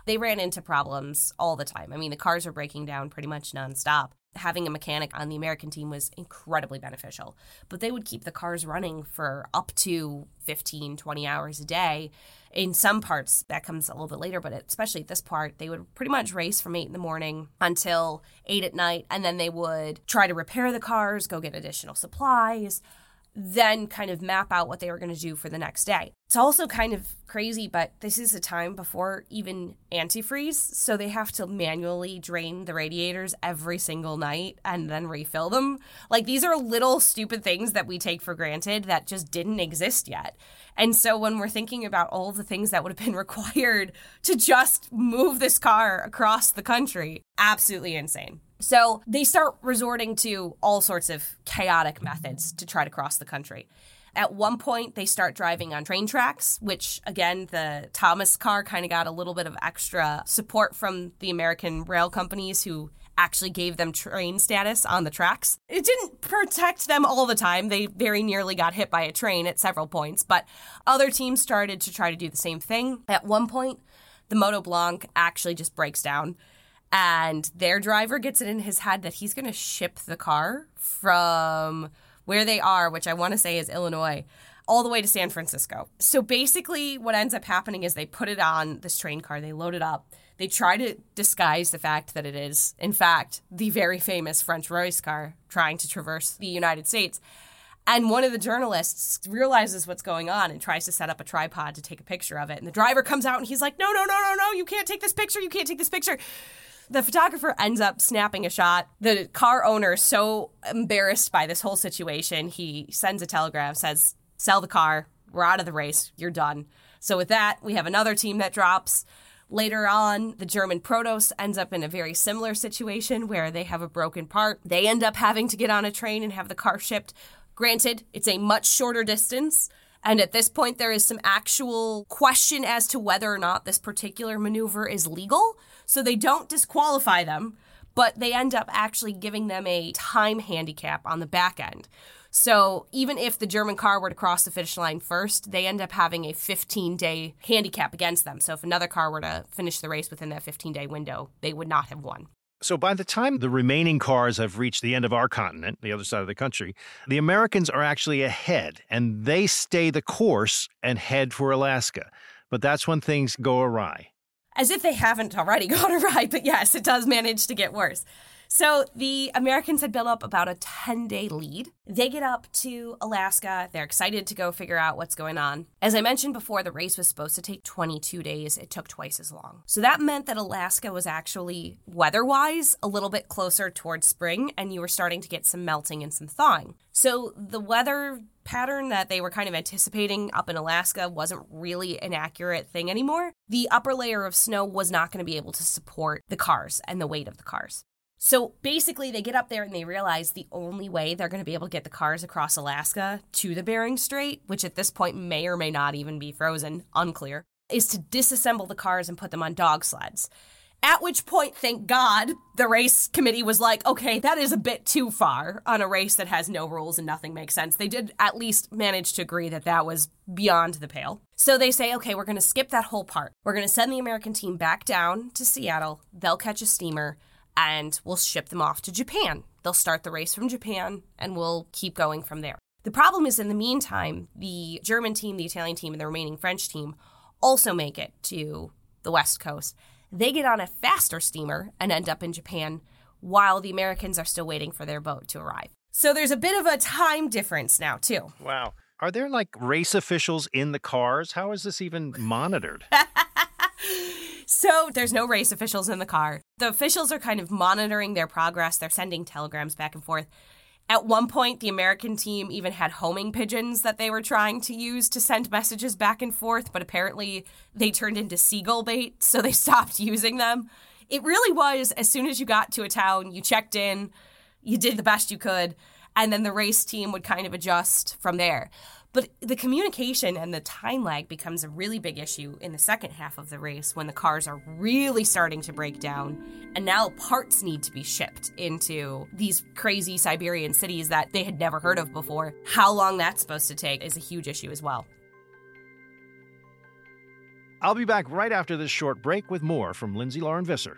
they 0.06 0.18
ran 0.18 0.40
into 0.40 0.62
problems 0.62 1.34
all 1.40 1.56
the 1.56 1.66
time. 1.66 1.94
I 1.94 1.98
mean, 1.98 2.12
the 2.12 2.18
cars 2.18 2.46
were 2.46 2.52
breaking 2.52 2.86
down 2.86 3.10
pretty 3.10 3.28
much 3.28 3.52
nonstop. 3.52 4.12
Having 4.36 4.66
a 4.66 4.72
mechanic 4.72 5.12
on 5.14 5.30
the 5.30 5.36
American 5.36 5.70
team 5.70 5.92
was 5.92 6.10
incredibly 6.18 6.80
beneficial, 6.80 7.38
but 7.70 7.82
they 7.82 7.92
would 7.92 8.04
keep 8.04 8.24
the 8.24 8.32
cars 8.32 8.66
running 8.66 9.04
for 9.04 9.46
up 9.54 9.72
to 9.76 10.28
15, 10.40 10.98
20 10.98 11.28
hours 11.28 11.60
a 11.60 11.66
day. 11.66 12.10
In 12.52 12.74
some 12.74 13.00
parts, 13.00 13.46
that 13.48 13.64
comes 13.64 13.90
a 13.90 13.94
little 13.94 14.08
bit 14.08 14.18
later, 14.18 14.40
but 14.40 14.54
especially 14.68 15.02
at 15.02 15.08
this 15.08 15.22
part, 15.22 15.60
they 15.60 15.70
would 15.70 15.94
pretty 15.94 16.10
much 16.10 16.34
race 16.34 16.60
from 16.60 16.76
8 16.76 16.88
in 16.88 16.94
the 16.94 17.00
morning 17.00 17.48
until 17.62 18.24
8 18.48 18.64
at 18.64 18.74
night, 18.74 19.06
and 19.12 19.24
then 19.24 19.38
they 19.38 19.50
would 19.50 20.00
try 20.08 20.26
to 20.26 20.34
repair 20.34 20.72
the 20.72 20.80
cars, 20.80 21.28
go 21.28 21.40
get 21.40 21.56
additional 21.56 21.94
supplies 21.94 22.82
then 23.36 23.88
kind 23.88 24.12
of 24.12 24.22
map 24.22 24.52
out 24.52 24.68
what 24.68 24.80
they 24.80 24.92
were 24.92 25.00
going 25.00 25.14
to 25.14 25.20
do 25.20 25.36
for 25.36 25.50
the 25.50 25.58
next 25.58 25.86
day. 25.86 26.12
It's 26.28 26.36
also 26.36 26.68
kind 26.68 26.94
of 26.94 27.08
crazy, 27.28 27.68
but 27.68 27.94
this 28.00 28.20
is 28.20 28.34
a 28.34 28.40
time 28.40 28.76
before 28.76 29.26
even 29.30 29.76
antifreeze, 29.92 30.56
so 30.56 30.96
they 30.96 31.10
have 31.10 31.32
to 31.34 31.48
manually 31.48 32.20
drain 32.20 32.66
the 32.66 32.74
radiators 32.74 33.34
every 33.42 33.78
single 33.78 34.18
night 34.18 34.60
and 34.64 34.90
then 34.90 35.08
refill 35.08 35.50
them. 35.50 35.80
Like 36.10 36.26
these 36.26 36.44
are 36.44 36.56
little 36.56 37.00
stupid 37.00 37.44
things 37.44 37.74
that 37.74 37.88
we 37.88 37.98
take 38.00 38.22
for 38.22 38.36
granted 38.36 38.86
that 38.86 39.08
just 39.08 39.32
didn't 39.32 39.60
exist 39.60 40.08
yet. 40.08 40.38
And 40.78 40.96
so 40.96 41.18
when 41.18 41.38
we're 41.38 41.50
thinking 41.50 41.86
about 41.86 42.10
all 42.10 42.32
the 42.32 42.44
things 42.44 42.72
that 42.72 42.84
would 42.84 42.92
have 42.92 43.06
been 43.06 43.16
required 43.26 43.92
to 44.24 44.36
just 44.36 44.92
move 44.92 45.40
this 45.40 45.60
car 45.60 46.04
across 46.04 46.52
the 46.52 46.64
country, 46.64 47.22
absolutely 47.38 47.96
insane. 47.96 48.42
So 48.64 49.02
they 49.06 49.26
start 49.26 49.56
resorting 49.62 50.16
to 50.18 50.56
all 50.64 50.80
sorts 50.80 51.10
of 51.10 51.24
chaotic 51.44 52.02
methods 52.02 52.54
to 52.54 52.66
try 52.66 52.86
to 52.86 52.90
cross 52.90 53.18
the 53.18 53.26
country. 53.26 53.68
At 54.16 54.34
one 54.34 54.58
point, 54.58 54.96
they 54.96 55.06
start 55.06 55.36
driving 55.36 55.74
on 55.74 55.84
train 55.84 56.08
tracks, 56.08 56.60
which 56.62 57.02
again, 57.06 57.48
the 57.52 57.90
Thomas 57.92 58.38
car 58.38 58.64
kind 58.64 58.86
of 58.86 58.90
got 58.90 59.06
a 59.06 59.12
little 59.12 59.34
bit 59.34 59.48
of 59.48 59.58
extra 59.62 60.24
support 60.26 60.76
from 60.76 61.12
the 61.20 61.30
American 61.30 61.84
rail 61.84 62.10
companies 62.10 62.64
who 62.64 62.90
actually 63.18 63.50
gave 63.50 63.76
them 63.76 63.92
train 63.92 64.40
status 64.40 64.86
on 64.86 65.04
the 65.04 65.12
tracks. 65.12 65.58
It 65.68 65.84
didn't 65.84 66.22
protect 66.22 66.88
them 66.88 67.06
all 67.06 67.26
the 67.26 67.36
time. 67.36 67.68
They 67.68 67.88
very 67.88 68.24
nearly 68.24 68.56
got 68.56 68.74
hit 68.74 68.90
by 68.90 69.02
a 69.02 69.12
train 69.12 69.46
at 69.46 69.60
several 69.60 69.88
points, 69.88 70.24
but 70.24 70.46
other 70.88 71.10
teams 71.12 71.42
started 71.42 71.82
to 71.82 71.94
try 71.94 72.12
to 72.12 72.18
do 72.18 72.30
the 72.30 72.38
same 72.38 72.62
thing. 72.62 73.04
At 73.10 73.26
one 73.26 73.48
point, 73.48 73.80
the 74.30 74.36
Motobloc 74.36 75.06
actually 75.16 75.56
just 75.56 75.76
breaks 75.76 76.02
down 76.02 76.38
and 76.94 77.50
their 77.56 77.80
driver 77.80 78.20
gets 78.20 78.40
it 78.40 78.48
in 78.48 78.60
his 78.60 78.80
head 78.80 79.02
that 79.02 79.16
he's 79.16 79.34
going 79.34 79.48
to 79.48 79.52
ship 79.52 80.00
the 80.06 80.16
car 80.16 80.68
from 80.76 81.90
where 82.26 82.46
they 82.46 82.60
are, 82.60 82.88
which 82.92 83.08
I 83.08 83.16
want 83.16 83.32
to 83.32 83.38
say 83.40 83.58
is 83.58 83.68
Illinois, 83.68 84.24
all 84.68 84.84
the 84.84 84.90
way 84.90 85.02
to 85.02 85.08
San 85.08 85.32
Francisco. 85.32 85.90
So 85.98 86.22
basically, 86.22 87.00
what 87.00 87.16
ends 87.16 87.34
up 87.34 87.46
happening 87.46 87.82
is 87.82 87.96
they 87.96 88.06
put 88.06 88.30
it 88.30 88.40
on 88.40 88.80
this 88.82 88.96
train 88.96 89.22
car, 89.22 89.42
they 89.42 89.54
load 89.54 89.74
it 89.74 89.82
up, 89.82 90.06
they 90.38 90.46
try 90.48 90.78
to 90.78 90.96
disguise 91.16 91.72
the 91.72 91.80
fact 91.80 92.14
that 92.14 92.28
it 92.28 92.36
is, 92.36 92.76
in 92.78 92.94
fact, 92.94 93.42
the 93.50 93.72
very 93.72 94.00
famous 94.00 94.44
French 94.44 94.70
race 94.70 95.02
car 95.02 95.36
trying 95.50 95.80
to 95.80 95.90
traverse 95.90 96.32
the 96.32 96.46
United 96.48 96.88
States. 96.88 97.20
And 97.88 98.10
one 98.10 98.24
of 98.24 98.32
the 98.32 98.38
journalists 98.38 99.28
realizes 99.28 99.88
what's 99.88 100.04
going 100.04 100.30
on 100.30 100.52
and 100.52 100.62
tries 100.62 100.86
to 100.86 100.92
set 100.92 101.10
up 101.10 101.20
a 101.20 101.24
tripod 101.24 101.76
to 101.76 101.82
take 101.82 102.00
a 102.00 102.04
picture 102.04 102.40
of 102.40 102.50
it. 102.52 102.60
And 102.60 102.68
the 102.68 102.72
driver 102.72 103.02
comes 103.02 103.26
out 103.26 103.40
and 103.40 103.48
he's 103.48 103.62
like, 103.62 103.78
No, 103.78 103.92
no, 103.92 104.06
no, 104.06 104.20
no, 104.22 104.36
no, 104.38 104.52
you 104.54 104.64
can't 104.64 104.88
take 104.88 105.02
this 105.02 105.12
picture. 105.12 105.42
You 105.42 105.50
can't 105.50 105.68
take 105.68 105.80
this 105.80 105.90
picture. 105.90 106.18
The 106.90 107.04
photographer 107.04 107.56
ends 107.60 107.82
up 107.82 108.02
snapping 108.02 108.46
a 108.46 108.50
shot. 108.50 108.88
The 109.00 109.30
car 109.32 109.64
owner 109.64 109.94
is 109.94 110.02
so 110.02 110.52
embarrassed 110.70 111.32
by 111.32 111.48
this 111.48 111.62
whole 111.62 111.76
situation, 111.76 112.50
he 112.50 112.88
sends 112.92 113.22
a 113.22 113.26
telegram, 113.26 113.76
says, 113.76 114.16
Sell 114.38 114.62
the 114.62 114.68
car. 114.68 115.08
We're 115.32 115.44
out 115.44 115.60
of 115.60 115.66
the 115.66 115.72
race. 115.72 116.12
You're 116.18 116.32
done. 116.32 116.66
So, 117.00 117.18
with 117.18 117.30
that, 117.30 117.60
we 117.62 117.74
have 117.74 117.86
another 117.86 118.16
team 118.16 118.38
that 118.40 118.54
drops. 118.54 119.06
Later 119.50 119.88
on, 119.88 120.36
the 120.38 120.46
German 120.46 120.80
Protos 120.80 121.32
ends 121.38 121.58
up 121.58 121.74
in 121.74 121.84
a 121.84 121.88
very 121.88 122.14
similar 122.14 122.54
situation 122.56 123.28
where 123.28 123.52
they 123.52 123.64
have 123.64 123.82
a 123.82 123.88
broken 123.88 124.26
part. 124.26 124.60
They 124.66 124.88
end 124.88 125.04
up 125.04 125.16
having 125.16 125.48
to 125.50 125.58
get 125.58 125.70
on 125.70 125.86
a 125.86 125.92
train 125.92 126.24
and 126.24 126.34
have 126.34 126.50
the 126.50 126.56
car 126.56 126.80
shipped. 126.80 127.14
Granted, 127.56 128.04
it's 128.14 128.28
a 128.28 128.38
much 128.38 128.68
shorter 128.68 129.04
distance. 129.04 129.70
And 130.04 130.20
at 130.20 130.32
this 130.32 130.50
point, 130.50 130.80
there 130.80 130.92
is 130.92 131.06
some 131.06 131.20
actual 131.24 132.06
question 132.10 132.66
as 132.66 132.88
to 132.88 133.00
whether 133.00 133.32
or 133.32 133.38
not 133.38 133.66
this 133.66 133.78
particular 133.78 134.38
maneuver 134.38 134.88
is 134.88 135.08
legal. 135.08 135.58
So 135.86 136.02
they 136.02 136.16
don't 136.16 136.50
disqualify 136.50 137.24
them, 137.24 137.58
but 137.96 138.20
they 138.20 138.34
end 138.34 138.56
up 138.56 138.70
actually 138.72 139.14
giving 139.14 139.48
them 139.48 139.68
a 139.68 139.92
time 139.94 140.40
handicap 140.40 141.02
on 141.06 141.20
the 141.20 141.26
back 141.26 141.60
end. 141.60 141.88
So 142.36 142.88
even 142.92 143.20
if 143.20 143.38
the 143.38 143.46
German 143.46 143.76
car 143.76 144.00
were 144.00 144.10
to 144.10 144.16
cross 144.16 144.44
the 144.44 144.50
finish 144.50 144.76
line 144.76 145.00
first, 145.00 145.52
they 145.52 145.68
end 145.68 145.80
up 145.80 145.92
having 145.92 146.26
a 146.26 146.34
15 146.34 146.98
day 146.98 147.36
handicap 147.46 147.94
against 147.94 148.26
them. 148.26 148.40
So 148.40 148.54
if 148.54 148.64
another 148.64 148.88
car 148.88 149.12
were 149.12 149.22
to 149.22 149.46
finish 149.52 149.80
the 149.80 149.90
race 149.90 150.10
within 150.10 150.30
that 150.30 150.42
15 150.42 150.74
day 150.74 150.88
window, 150.88 151.30
they 151.42 151.54
would 151.54 151.68
not 151.68 151.88
have 151.88 152.02
won. 152.02 152.28
So 152.64 152.76
by 152.76 152.96
the 152.96 153.04
time 153.04 153.38
the 153.38 153.50
remaining 153.50 154.00
cars 154.00 154.38
have 154.38 154.58
reached 154.58 154.82
the 154.82 154.96
end 154.96 155.06
of 155.06 155.14
our 155.14 155.28
continent, 155.28 155.80
the 155.82 155.92
other 155.92 156.06
side 156.06 156.22
of 156.22 156.28
the 156.28 156.34
country, 156.34 156.74
the 157.08 157.18
Americans 157.20 157.70
are 157.70 157.84
actually 157.84 158.24
ahead 158.24 158.82
and 158.90 159.26
they 159.26 159.46
stay 159.46 159.92
the 159.92 160.02
course 160.02 160.68
and 160.82 160.98
head 160.98 161.34
for 161.34 161.52
Alaska. 161.52 162.10
But 162.50 162.62
that's 162.62 162.88
when 162.88 163.02
things 163.02 163.36
go 163.36 163.62
awry 163.62 164.13
as 164.56 164.70
if 164.70 164.82
they 164.82 164.94
haven't 164.94 165.38
already 165.38 165.68
gone 165.76 165.92
awry, 165.92 166.28
but 166.30 166.46
yes, 166.46 166.76
it 166.76 166.84
does 166.84 167.06
manage 167.06 167.48
to 167.48 167.56
get 167.56 167.74
worse. 167.74 168.06
So 168.54 168.86
the 168.96 169.32
Americans 169.34 169.82
had 169.82 169.92
built 169.92 170.06
up 170.06 170.22
about 170.22 170.48
a 170.48 170.54
10 170.54 171.08
day 171.08 171.28
lead. 171.28 171.72
They 171.88 172.08
get 172.08 172.22
up 172.22 172.46
to 172.62 172.98
Alaska. 173.02 173.68
They're 173.72 173.84
excited 173.84 174.28
to 174.28 174.36
go 174.36 174.52
figure 174.52 174.78
out 174.78 174.96
what's 174.96 175.16
going 175.16 175.40
on. 175.40 175.66
As 175.82 175.96
I 175.96 176.02
mentioned 176.02 176.36
before, 176.36 176.62
the 176.62 176.72
race 176.72 176.96
was 176.96 177.08
supposed 177.08 177.34
to 177.34 177.42
take 177.42 177.64
22 177.64 178.22
days. 178.22 178.60
It 178.60 178.70
took 178.70 178.88
twice 178.88 179.20
as 179.20 179.32
long. 179.32 179.64
So 179.66 179.82
that 179.82 180.00
meant 180.00 180.28
that 180.28 180.38
Alaska 180.38 180.94
was 180.94 181.08
actually 181.08 181.80
weather 181.88 182.24
wise 182.24 182.76
a 182.84 182.88
little 182.88 183.10
bit 183.10 183.28
closer 183.28 183.72
towards 183.72 184.06
spring, 184.06 184.52
and 184.56 184.72
you 184.72 184.82
were 184.82 184.88
starting 184.88 185.22
to 185.22 185.30
get 185.30 185.48
some 185.48 185.66
melting 185.66 186.04
and 186.04 186.14
some 186.14 186.28
thawing. 186.28 186.76
So 186.92 187.34
the 187.36 187.60
weather 187.60 188.22
pattern 188.44 188.90
that 188.90 189.10
they 189.10 189.20
were 189.20 189.32
kind 189.32 189.50
of 189.50 189.56
anticipating 189.56 190.30
up 190.32 190.48
in 190.48 190.58
Alaska 190.58 191.10
wasn't 191.10 191.48
really 191.50 192.00
an 192.04 192.14
accurate 192.14 192.68
thing 192.68 192.92
anymore. 192.92 193.34
The 193.50 193.68
upper 193.72 193.96
layer 193.96 194.26
of 194.26 194.36
snow 194.36 194.64
was 194.64 194.92
not 194.92 195.12
going 195.12 195.26
to 195.26 195.32
be 195.32 195.38
able 195.38 195.54
to 195.54 195.64
support 195.64 196.22
the 196.30 196.36
cars 196.36 196.82
and 196.88 197.02
the 197.02 197.08
weight 197.08 197.28
of 197.28 197.38
the 197.38 197.44
cars. 197.44 197.84
So 198.26 198.54
basically, 198.62 199.12
they 199.12 199.22
get 199.22 199.36
up 199.36 199.50
there 199.50 199.64
and 199.64 199.76
they 199.76 199.84
realize 199.84 200.32
the 200.32 200.48
only 200.50 200.88
way 200.88 201.14
they're 201.14 201.28
going 201.28 201.42
to 201.42 201.46
be 201.46 201.56
able 201.56 201.68
to 201.68 201.72
get 201.72 201.84
the 201.84 201.90
cars 201.90 202.24
across 202.24 202.56
Alaska 202.56 203.20
to 203.34 203.54
the 203.54 203.64
Bering 203.64 203.98
Strait, 203.98 204.42
which 204.48 204.64
at 204.64 204.76
this 204.76 204.90
point 204.90 205.18
may 205.18 205.46
or 205.46 205.58
may 205.58 205.70
not 205.70 205.94
even 205.94 206.20
be 206.20 206.32
frozen, 206.32 206.86
unclear, 206.96 207.44
is 207.70 207.86
to 207.88 207.98
disassemble 207.98 208.70
the 208.70 208.76
cars 208.76 209.10
and 209.10 209.18
put 209.18 209.32
them 209.32 209.44
on 209.44 209.54
dog 209.54 209.84
sleds. 209.84 210.30
At 210.82 211.02
which 211.02 211.26
point, 211.26 211.58
thank 211.58 211.86
God, 211.86 212.32
the 212.56 212.70
race 212.70 213.10
committee 213.10 213.44
was 213.44 213.60
like, 213.60 213.86
okay, 213.86 214.20
that 214.20 214.38
is 214.38 214.54
a 214.54 214.58
bit 214.58 214.86
too 214.86 215.12
far 215.12 215.62
on 215.66 215.82
a 215.82 215.88
race 215.88 216.16
that 216.16 216.30
has 216.30 216.48
no 216.48 216.66
rules 216.66 216.98
and 216.98 217.06
nothing 217.06 217.34
makes 217.34 217.54
sense. 217.54 217.76
They 217.76 217.90
did 217.90 218.14
at 218.20 218.38
least 218.38 218.72
manage 218.72 219.12
to 219.14 219.22
agree 219.22 219.50
that 219.50 219.66
that 219.66 219.86
was 219.86 220.08
beyond 220.34 220.76
the 220.76 220.88
pale. 220.88 221.22
So 221.36 221.58
they 221.58 221.72
say, 221.72 221.94
okay, 221.96 222.16
we're 222.16 222.24
going 222.24 222.38
to 222.38 222.42
skip 222.42 222.70
that 222.70 222.86
whole 222.86 223.04
part. 223.04 223.34
We're 223.44 223.54
going 223.54 223.68
to 223.68 223.74
send 223.74 223.92
the 223.92 224.00
American 224.00 224.32
team 224.32 224.56
back 224.56 224.86
down 224.86 225.32
to 225.32 225.44
Seattle. 225.44 226.00
They'll 226.14 226.38
catch 226.38 226.62
a 226.62 226.66
steamer 226.66 227.18
and 227.56 228.00
we'll 228.04 228.18
ship 228.18 228.50
them 228.50 228.62
off 228.62 228.82
to 228.84 228.92
Japan. 228.92 229.44
They'll 229.64 229.74
start 229.74 230.04
the 230.04 230.12
race 230.12 230.34
from 230.34 230.50
Japan 230.50 231.04
and 231.18 231.36
we'll 231.36 231.68
keep 231.72 231.94
going 231.94 232.24
from 232.24 232.42
there. 232.42 232.58
The 232.84 232.92
problem 232.92 233.26
is, 233.26 233.40
in 233.40 233.48
the 233.48 233.56
meantime, 233.56 234.28
the 234.36 234.82
German 234.84 235.14
team, 235.14 235.38
the 235.38 235.46
Italian 235.46 235.78
team, 235.78 235.94
and 235.94 236.02
the 236.02 236.08
remaining 236.08 236.36
French 236.36 236.68
team 236.68 236.96
also 237.42 237.74
make 237.74 237.98
it 237.98 238.12
to 238.24 238.72
the 239.04 239.12
West 239.12 239.40
Coast. 239.40 239.76
They 240.12 240.34
get 240.34 240.46
on 240.46 240.60
a 240.60 240.68
faster 240.68 241.22
steamer 241.22 241.72
and 241.80 241.92
end 241.92 242.10
up 242.10 242.22
in 242.22 242.34
Japan 242.34 242.82
while 243.22 243.62
the 243.62 243.72
Americans 243.72 244.20
are 244.20 244.26
still 244.26 244.46
waiting 244.46 244.72
for 244.72 244.86
their 244.86 245.00
boat 245.00 245.30
to 245.30 245.40
arrive. 245.40 245.70
So 245.92 246.14
there's 246.14 246.32
a 246.32 246.38
bit 246.38 246.60
of 246.60 246.66
a 246.66 246.78
time 246.78 247.30
difference 247.30 247.80
now, 247.80 247.98
too. 247.98 248.34
Wow. 248.42 248.74
Are 249.00 249.12
there 249.12 249.30
like 249.30 249.50
race 249.60 249.96
officials 249.96 250.48
in 250.54 250.72
the 250.72 250.80
cars? 250.80 251.34
How 251.34 251.52
is 251.52 251.64
this 251.64 251.82
even 251.82 252.14
monitored? 252.18 252.86
So 254.54 254.92
there's 254.94 255.12
no 255.12 255.28
race 255.28 255.52
officials 255.52 255.90
in 255.90 255.98
the 255.98 256.06
car. 256.06 256.40
The 256.60 256.70
officials 256.70 257.12
are 257.12 257.18
kind 257.18 257.40
of 257.40 257.50
monitoring 257.50 258.14
their 258.14 258.28
progress. 258.28 258.78
They're 258.78 258.90
sending 258.90 259.26
telegrams 259.26 259.74
back 259.74 259.96
and 259.96 260.04
forth. 260.04 260.28
At 260.88 261.08
one 261.08 261.28
point, 261.28 261.60
the 261.60 261.70
American 261.70 262.16
team 262.16 262.52
even 262.52 262.72
had 262.72 262.92
homing 262.92 263.32
pigeons 263.32 263.82
that 263.82 263.98
they 263.98 264.12
were 264.12 264.22
trying 264.22 264.62
to 264.62 264.74
use 264.76 265.10
to 265.10 265.20
send 265.20 265.50
messages 265.50 265.96
back 265.96 266.22
and 266.22 266.34
forth, 266.34 266.72
but 266.72 266.84
apparently 266.84 267.46
they 267.74 267.90
turned 267.90 268.18
into 268.18 268.38
seagull 268.38 268.84
bait, 268.84 269.24
so 269.24 269.42
they 269.42 269.52
stopped 269.66 270.00
using 270.00 270.38
them. 270.38 270.70
It 271.10 271.24
really 271.24 271.52
was 271.52 271.92
as 271.94 272.08
soon 272.08 272.28
as 272.28 272.40
you 272.40 272.46
got 272.46 272.72
to 272.74 272.84
a 272.84 272.90
town, 272.90 273.32
you 273.32 273.42
checked 273.42 273.76
in, 273.76 274.12
you 274.62 274.78
did 274.78 274.98
the 274.98 275.04
best 275.04 275.32
you 275.32 275.40
could, 275.40 275.76
and 276.16 276.32
then 276.32 276.44
the 276.44 276.54
race 276.54 276.86
team 276.86 277.12
would 277.12 277.24
kind 277.24 277.48
of 277.48 277.56
adjust 277.56 278.18
from 278.22 278.38
there. 278.38 278.70
But 279.14 279.30
the 279.42 279.56
communication 279.56 280.38
and 280.38 280.52
the 280.52 280.60
time 280.62 281.04
lag 281.04 281.28
becomes 281.28 281.64
a 281.64 281.70
really 281.70 282.00
big 282.00 282.18
issue 282.18 282.58
in 282.62 282.72
the 282.72 282.80
second 282.80 283.12
half 283.12 283.38
of 283.38 283.52
the 283.52 283.60
race 283.60 283.96
when 283.96 284.08
the 284.08 284.14
cars 284.14 284.48
are 284.48 284.60
really 284.66 285.24
starting 285.24 285.62
to 285.62 285.72
break 285.72 286.00
down. 286.00 286.44
And 286.76 286.84
now 286.84 287.10
parts 287.10 287.62
need 287.62 287.84
to 287.84 287.92
be 287.92 288.02
shipped 288.02 288.52
into 288.58 289.28
these 289.32 289.64
crazy 289.76 290.18
Siberian 290.18 290.74
cities 290.74 291.10
that 291.10 291.32
they 291.32 291.44
had 291.44 291.60
never 291.60 291.80
heard 291.80 292.00
of 292.00 292.12
before. 292.12 292.56
How 292.66 292.92
long 292.92 293.18
that's 293.18 293.42
supposed 293.42 293.68
to 293.68 293.76
take 293.76 294.04
is 294.04 294.18
a 294.18 294.20
huge 294.20 294.48
issue 294.48 294.72
as 294.72 294.82
well. 294.82 295.06
I'll 297.84 297.94
be 297.94 298.06
back 298.06 298.32
right 298.32 298.52
after 298.52 298.78
this 298.78 298.90
short 298.90 299.22
break 299.22 299.52
with 299.52 299.62
more 299.62 299.94
from 299.94 300.16
Lindsey 300.16 300.42
Lauren 300.42 300.66
Visser. 300.66 300.98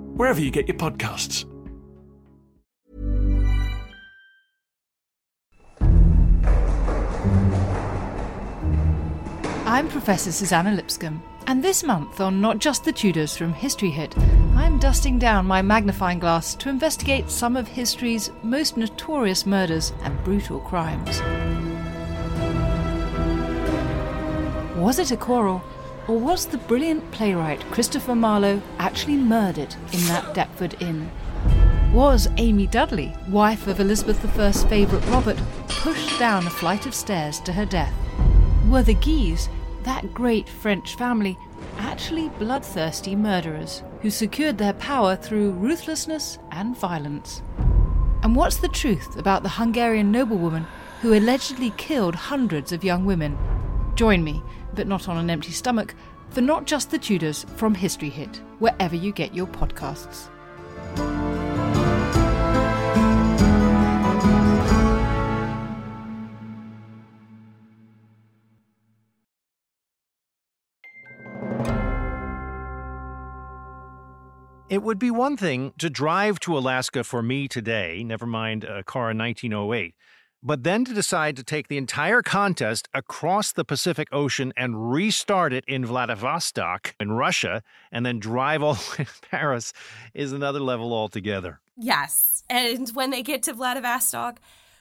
wherever 0.15 0.41
you 0.41 0.51
get 0.51 0.67
your 0.67 0.77
podcasts. 0.77 1.45
I'm 9.65 9.87
Professor 9.87 10.31
Suzannah 10.31 10.73
Lipscomb, 10.73 11.23
and 11.47 11.63
this 11.63 11.81
month 11.81 12.19
on 12.19 12.41
Not 12.41 12.59
Just 12.59 12.83
the 12.83 12.91
Tudors 12.91 13.37
from 13.37 13.53
History 13.53 13.89
Hit, 13.89 14.15
I'm 14.53 14.79
dusting 14.79 15.17
down 15.17 15.47
my 15.47 15.61
magnifying 15.61 16.19
glass 16.19 16.55
to 16.55 16.69
investigate 16.69 17.31
some 17.31 17.55
of 17.55 17.67
history's 17.67 18.31
most 18.43 18.75
notorious 18.75 19.45
murders 19.45 19.93
and 20.03 20.21
brutal 20.23 20.59
crimes. 20.59 21.21
Was 24.75 24.99
it 24.99 25.11
a 25.11 25.17
quarrel, 25.17 25.63
or 26.07 26.17
was 26.17 26.45
the 26.45 26.57
brilliant 26.57 27.11
playwright 27.11 27.61
Christopher 27.71 28.15
Marlowe 28.15 28.61
actually 28.79 29.17
murdered 29.17 29.75
in 29.93 29.99
that 30.07 30.33
Deptford 30.33 30.81
Inn? 30.81 31.11
Was 31.93 32.29
Amy 32.37 32.67
Dudley, 32.67 33.13
wife 33.29 33.67
of 33.67 33.79
Elizabeth 33.79 34.39
I's 34.39 34.63
favourite 34.63 35.05
Robert, 35.07 35.37
pushed 35.67 36.17
down 36.17 36.47
a 36.47 36.49
flight 36.49 36.85
of 36.85 36.95
stairs 36.95 37.39
to 37.41 37.53
her 37.53 37.65
death? 37.65 37.93
Were 38.67 38.83
the 38.83 38.93
Guise, 38.93 39.49
that 39.83 40.13
great 40.13 40.47
French 40.47 40.95
family, 40.95 41.37
actually 41.77 42.29
bloodthirsty 42.29 43.15
murderers 43.15 43.83
who 44.01 44.09
secured 44.09 44.57
their 44.57 44.73
power 44.73 45.15
through 45.15 45.51
ruthlessness 45.51 46.37
and 46.51 46.77
violence? 46.77 47.41
And 48.23 48.35
what's 48.35 48.57
the 48.57 48.67
truth 48.67 49.17
about 49.17 49.43
the 49.43 49.49
Hungarian 49.49 50.11
noblewoman 50.11 50.67
who 51.01 51.13
allegedly 51.13 51.71
killed 51.71 52.15
hundreds 52.15 52.71
of 52.71 52.83
young 52.83 53.05
women? 53.05 53.37
Join 53.95 54.23
me, 54.23 54.41
but 54.75 54.87
not 54.87 55.07
on 55.07 55.17
an 55.17 55.29
empty 55.29 55.51
stomach, 55.51 55.95
for 56.29 56.41
Not 56.41 56.65
Just 56.65 56.91
the 56.91 56.97
Tudors 56.97 57.45
from 57.55 57.75
History 57.75 58.09
Hit, 58.09 58.41
wherever 58.59 58.95
you 58.95 59.11
get 59.11 59.35
your 59.35 59.47
podcasts. 59.47 60.29
It 74.71 74.83
would 74.83 74.99
be 74.99 75.11
one 75.11 75.35
thing 75.35 75.73
to 75.79 75.89
drive 75.89 76.39
to 76.39 76.57
Alaska 76.57 77.03
for 77.03 77.21
me 77.21 77.49
today, 77.49 78.05
never 78.05 78.25
mind 78.25 78.63
uh, 78.63 78.75
a 78.75 78.83
car 78.85 79.11
in 79.11 79.17
1908, 79.17 79.93
but 80.43 80.63
then 80.63 80.83
to 80.85 80.93
decide 80.93 81.35
to 81.37 81.43
take 81.43 81.67
the 81.67 81.77
entire 81.77 82.21
contest 82.21 82.87
across 82.93 83.51
the 83.51 83.63
Pacific 83.63 84.07
Ocean 84.11 84.51
and 84.57 84.91
restart 84.91 85.53
it 85.53 85.63
in 85.67 85.85
Vladivostok 85.85 86.95
in 86.99 87.11
Russia 87.11 87.61
and 87.91 88.05
then 88.05 88.19
drive 88.19 88.63
all 88.63 88.73
the 88.95 88.95
way 88.97 89.05
to 89.05 89.29
Paris 89.29 89.73
is 90.13 90.31
another 90.31 90.59
level 90.59 90.93
altogether. 90.93 91.59
Yes. 91.77 92.43
And 92.49 92.89
when 92.89 93.11
they 93.11 93.23
get 93.23 93.43
to 93.43 93.53
Vladivostok, 93.53 94.39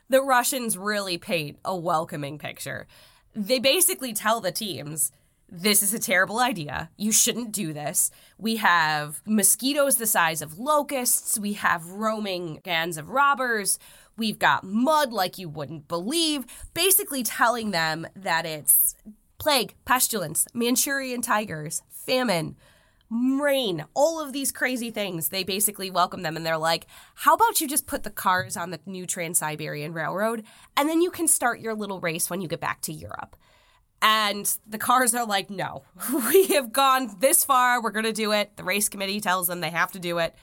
the 0.09 0.23
Russians 0.23 0.77
really 0.77 1.19
paint 1.19 1.59
a 1.65 1.77
welcoming 1.77 2.39
picture. 2.39 2.87
They 3.35 3.59
basically 3.59 4.13
tell 4.13 4.41
the 4.41 4.51
teams, 4.51 5.13
this 5.49 5.83
is 5.83 5.93
a 5.93 5.99
terrible 5.99 6.39
idea. 6.39 6.91
You 6.97 7.13
shouldn't 7.13 7.53
do 7.53 7.73
this. 7.73 8.11
We 8.39 8.57
have 8.57 9.21
mosquitoes 9.27 9.97
the 9.97 10.07
size 10.07 10.43
of 10.43 10.59
locusts. 10.59 11.39
We 11.39 11.55
have 11.55 11.91
roaming 11.91 12.61
bands 12.65 12.97
of 12.97 13.11
robbers. 13.11 13.79
We've 14.17 14.39
got 14.39 14.65
mud 14.65 15.13
like 15.13 15.39
you 15.39 15.49
wouldn't 15.49 15.89
believe. 15.89 16.45
Basically, 16.75 17.23
telling 17.23 17.71
them 17.71 18.07
that 18.15 18.47
it's 18.47 18.95
plague, 19.39 19.75
pestilence, 19.85 20.47
Manchurian 20.53 21.23
tigers, 21.23 21.83
famine, 21.89 22.57
rain, 23.11 23.85
all 23.95 24.21
of 24.21 24.33
these 24.33 24.53
crazy 24.53 24.91
things. 24.91 25.29
They 25.29 25.43
basically 25.43 25.91
welcome 25.91 26.23
them 26.23 26.37
and 26.37 26.47
they're 26.47 26.59
like, 26.59 26.87
how 27.17 27.35
about 27.35 27.61
you 27.61 27.67
just 27.67 27.87
put 27.87 28.05
the 28.05 28.11
cars 28.11 28.57
on 28.57 28.71
the 28.71 28.81
new 28.87 29.07
Trans 29.07 29.39
Siberian 29.39 29.93
Railroad 29.93 30.45
and 30.77 30.89
then 30.89 31.01
you 31.01 31.11
can 31.11 31.27
start 31.27 31.61
your 31.61 31.75
little 31.75 32.01
race 32.01 32.31
when 32.31 32.41
you 32.41 32.49
get 32.49 32.61
back 32.61 32.81
to 32.83 32.93
Europe. 32.93 33.37
And 34.03 34.57
the 34.67 34.79
cars 34.79 35.15
are 35.15 35.27
like, 35.27 35.51
no, 35.51 35.83
we 36.31 36.49
have 36.49 36.73
gone 36.73 37.17
this 37.21 37.45
far. 37.45 37.83
We're 37.83 37.91
going 37.91 38.05
to 38.05 38.13
do 38.13 38.33
it. 38.33 38.57
The 38.57 38.65
race 38.65 38.89
committee 38.89 39.21
tells 39.21 39.47
them 39.47 39.61
they 39.61 39.71
have 39.71 39.93
to 39.93 39.99
do 39.99 40.19
it. 40.19 40.35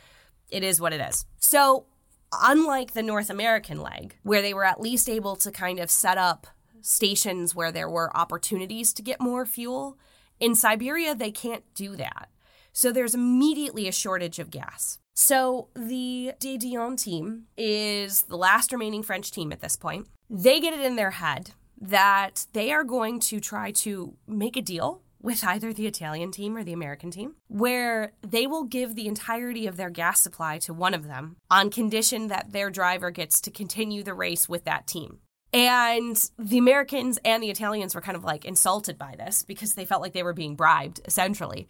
It 0.50 0.64
is 0.64 0.80
what 0.80 0.94
it 0.94 1.02
is. 1.02 1.26
So, 1.40 1.86
unlike 2.32 2.94
the 2.94 3.04
North 3.04 3.30
American 3.30 3.82
leg, 3.82 4.18
where 4.24 4.42
they 4.42 4.54
were 4.54 4.66
at 4.66 4.82
least 4.82 5.10
able 5.10 5.36
to 5.38 5.52
kind 5.52 5.80
of 5.80 5.90
set 5.90 6.18
up 6.18 6.48
stations 6.82 7.56
where 7.56 7.72
there 7.72 7.90
were 7.90 8.16
opportunities 8.16 8.94
to 8.94 9.02
get 9.02 9.20
more 9.20 9.46
fuel, 9.46 9.98
in 10.40 10.56
Siberia, 10.56 11.16
they 11.16 11.32
can't 11.32 11.64
do 11.74 11.96
that. 11.96 12.30
So, 12.74 12.92
there's 12.92 13.16
immediately 13.16 13.88
a 13.88 13.92
shortage 13.92 14.38
of 14.38 14.52
gas. 14.52 15.00
So, 15.16 15.70
the 15.76 16.34
De 16.40 16.58
Dion 16.58 16.96
team 16.96 17.46
is 17.58 18.24
the 18.24 18.38
last 18.38 18.72
remaining 18.72 19.02
French 19.02 19.32
team 19.32 19.52
at 19.52 19.62
this 19.62 19.76
point. 19.76 20.08
They 20.30 20.60
get 20.60 20.74
it 20.74 20.86
in 20.86 20.96
their 20.96 21.12
head 21.12 21.52
that 21.80 22.46
they 22.54 22.72
are 22.72 22.84
going 22.84 23.20
to 23.22 23.40
try 23.40 23.72
to 23.72 24.16
make 24.28 24.56
a 24.58 24.62
deal 24.62 25.02
with 25.22 25.44
either 25.44 25.74
the 25.74 25.88
Italian 25.88 26.32
team 26.32 26.56
or 26.56 26.64
the 26.64 26.74
American 26.74 27.12
team, 27.12 27.36
where 27.48 28.14
they 28.22 28.48
will 28.48 28.64
give 28.64 28.96
the 28.96 29.08
entirety 29.08 29.68
of 29.68 29.78
their 29.78 29.90
gas 29.90 30.22
supply 30.22 30.58
to 30.60 30.74
one 30.74 30.94
of 30.94 31.08
them 31.08 31.38
on 31.50 31.70
condition 31.70 32.28
that 32.28 32.52
their 32.52 32.70
driver 32.70 33.12
gets 33.12 33.42
to 33.42 33.52
continue 33.52 34.04
the 34.04 34.14
race 34.14 34.48
with 34.48 34.64
that 34.66 34.88
team. 34.88 35.20
And 35.54 36.30
the 36.38 36.58
Americans 36.58 37.18
and 37.24 37.42
the 37.42 37.50
Italians 37.50 37.96
were 37.96 38.02
kind 38.02 38.18
of 38.18 38.24
like 38.24 38.46
insulted 38.46 38.98
by 38.98 39.16
this 39.18 39.44
because 39.44 39.74
they 39.74 39.86
felt 39.86 40.02
like 40.02 40.14
they 40.14 40.24
were 40.24 40.34
being 40.34 40.56
bribed, 40.56 41.02
essentially. 41.06 41.68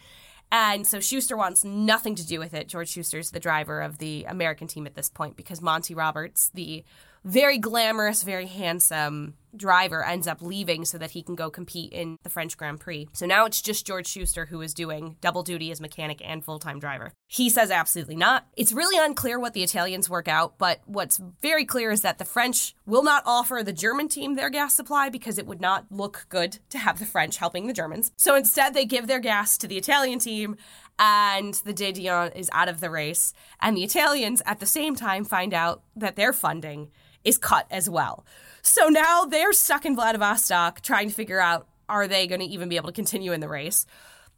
And 0.51 0.88
so 0.88 0.99
Schuster 0.99 1.36
wants 1.36 1.63
nothing 1.63 2.15
to 2.15 2.25
do 2.25 2.39
with 2.39 2.53
it. 2.53 2.67
George 2.67 2.89
Schuster's 2.89 3.31
the 3.31 3.39
driver 3.39 3.81
of 3.81 3.97
the 3.97 4.25
American 4.29 4.67
team 4.67 4.88
at 4.88 4.95
this 4.95 5.10
point 5.10 5.36
because 5.36 5.62
Monty 5.62 5.93
Roberts, 5.93 6.51
the 6.53 6.83
very 7.23 7.58
glamorous, 7.58 8.23
very 8.23 8.47
handsome 8.47 9.36
driver 9.56 10.06
ends 10.06 10.27
up 10.27 10.41
leaving 10.41 10.86
so 10.86 10.97
that 10.97 11.12
he 11.12 11.23
can 11.23 11.36
go 11.36 11.49
compete 11.49 11.91
in 11.91 12.17
the 12.23 12.30
French 12.30 12.58
Grand 12.58 12.80
Prix. 12.80 13.08
So 13.13 13.25
now 13.25 13.45
it's 13.45 13.62
just 13.62 13.86
George 13.86 14.08
Schuster 14.08 14.45
who 14.45 14.62
is 14.62 14.73
doing 14.73 15.17
double 15.21 15.43
duty 15.43 15.71
as 15.71 15.82
mechanic 15.82 16.21
and 16.23 16.43
full 16.43 16.60
time 16.60 16.80
driver. 16.80 17.12
He 17.27 17.49
says 17.49 17.71
absolutely 17.71 18.15
not. 18.15 18.47
It's 18.56 18.71
really 18.71 19.03
unclear 19.03 19.39
what 19.39 19.53
the 19.53 19.63
Italians 19.63 20.10
work 20.10 20.27
out, 20.27 20.58
but 20.58 20.82
what's 20.86 21.19
very 21.41 21.65
clear 21.65 21.91
is 21.91 22.01
that 22.01 22.19
the 22.19 22.25
French 22.25 22.75
will 22.86 23.03
not 23.03 23.23
offer 23.25 23.62
the 23.63 23.73
German 23.73 24.08
team 24.08 24.36
their 24.36 24.49
gas 24.49 24.73
supply 24.73 25.10
because 25.10 25.38
it 25.38 25.47
would 25.47 25.62
not 25.62 25.86
look 25.89 26.25
good 26.30 26.60
to 26.69 26.77
have 26.77 26.99
the 26.99 27.06
French 27.06 27.38
helping 27.38 27.67
the 27.67 27.73
Germans. 27.73 28.12
So 28.17 28.36
instead, 28.36 28.73
they 28.73 28.86
give 28.86 29.08
their 29.08 29.19
gas 29.19 29.58
to 29.58 29.67
the 29.67 29.77
Italian 29.77 30.19
team 30.19 30.58
and 30.99 31.53
the 31.53 31.73
De 31.73 31.91
Dion 31.91 32.31
is 32.33 32.49
out 32.53 32.69
of 32.69 32.79
the 32.79 32.89
race. 32.89 33.33
And 33.62 33.77
the 33.77 33.83
Italians 33.83 34.41
at 34.45 34.60
the 34.60 34.65
same 34.65 34.95
time 34.95 35.23
find 35.23 35.53
out 35.53 35.83
that 35.95 36.15
their 36.15 36.33
funding 36.33 36.89
is 37.23 37.38
cut 37.38 37.67
as 37.69 37.89
well. 37.89 38.25
So 38.62 38.88
now 38.88 39.25
they're 39.25 39.53
stuck 39.53 39.86
in 39.86 39.95
Vladivostok 39.95 40.81
trying 40.81 41.10
to 41.10 41.15
figure 41.15 41.39
out 41.39 41.67
are 41.89 42.07
they 42.07 42.27
going 42.27 42.41
to 42.41 42.47
even 42.47 42.69
be 42.69 42.75
able 42.75 42.88
to 42.88 42.93
continue 42.93 43.31
in 43.31 43.39
the 43.39 43.47
race. 43.47 43.86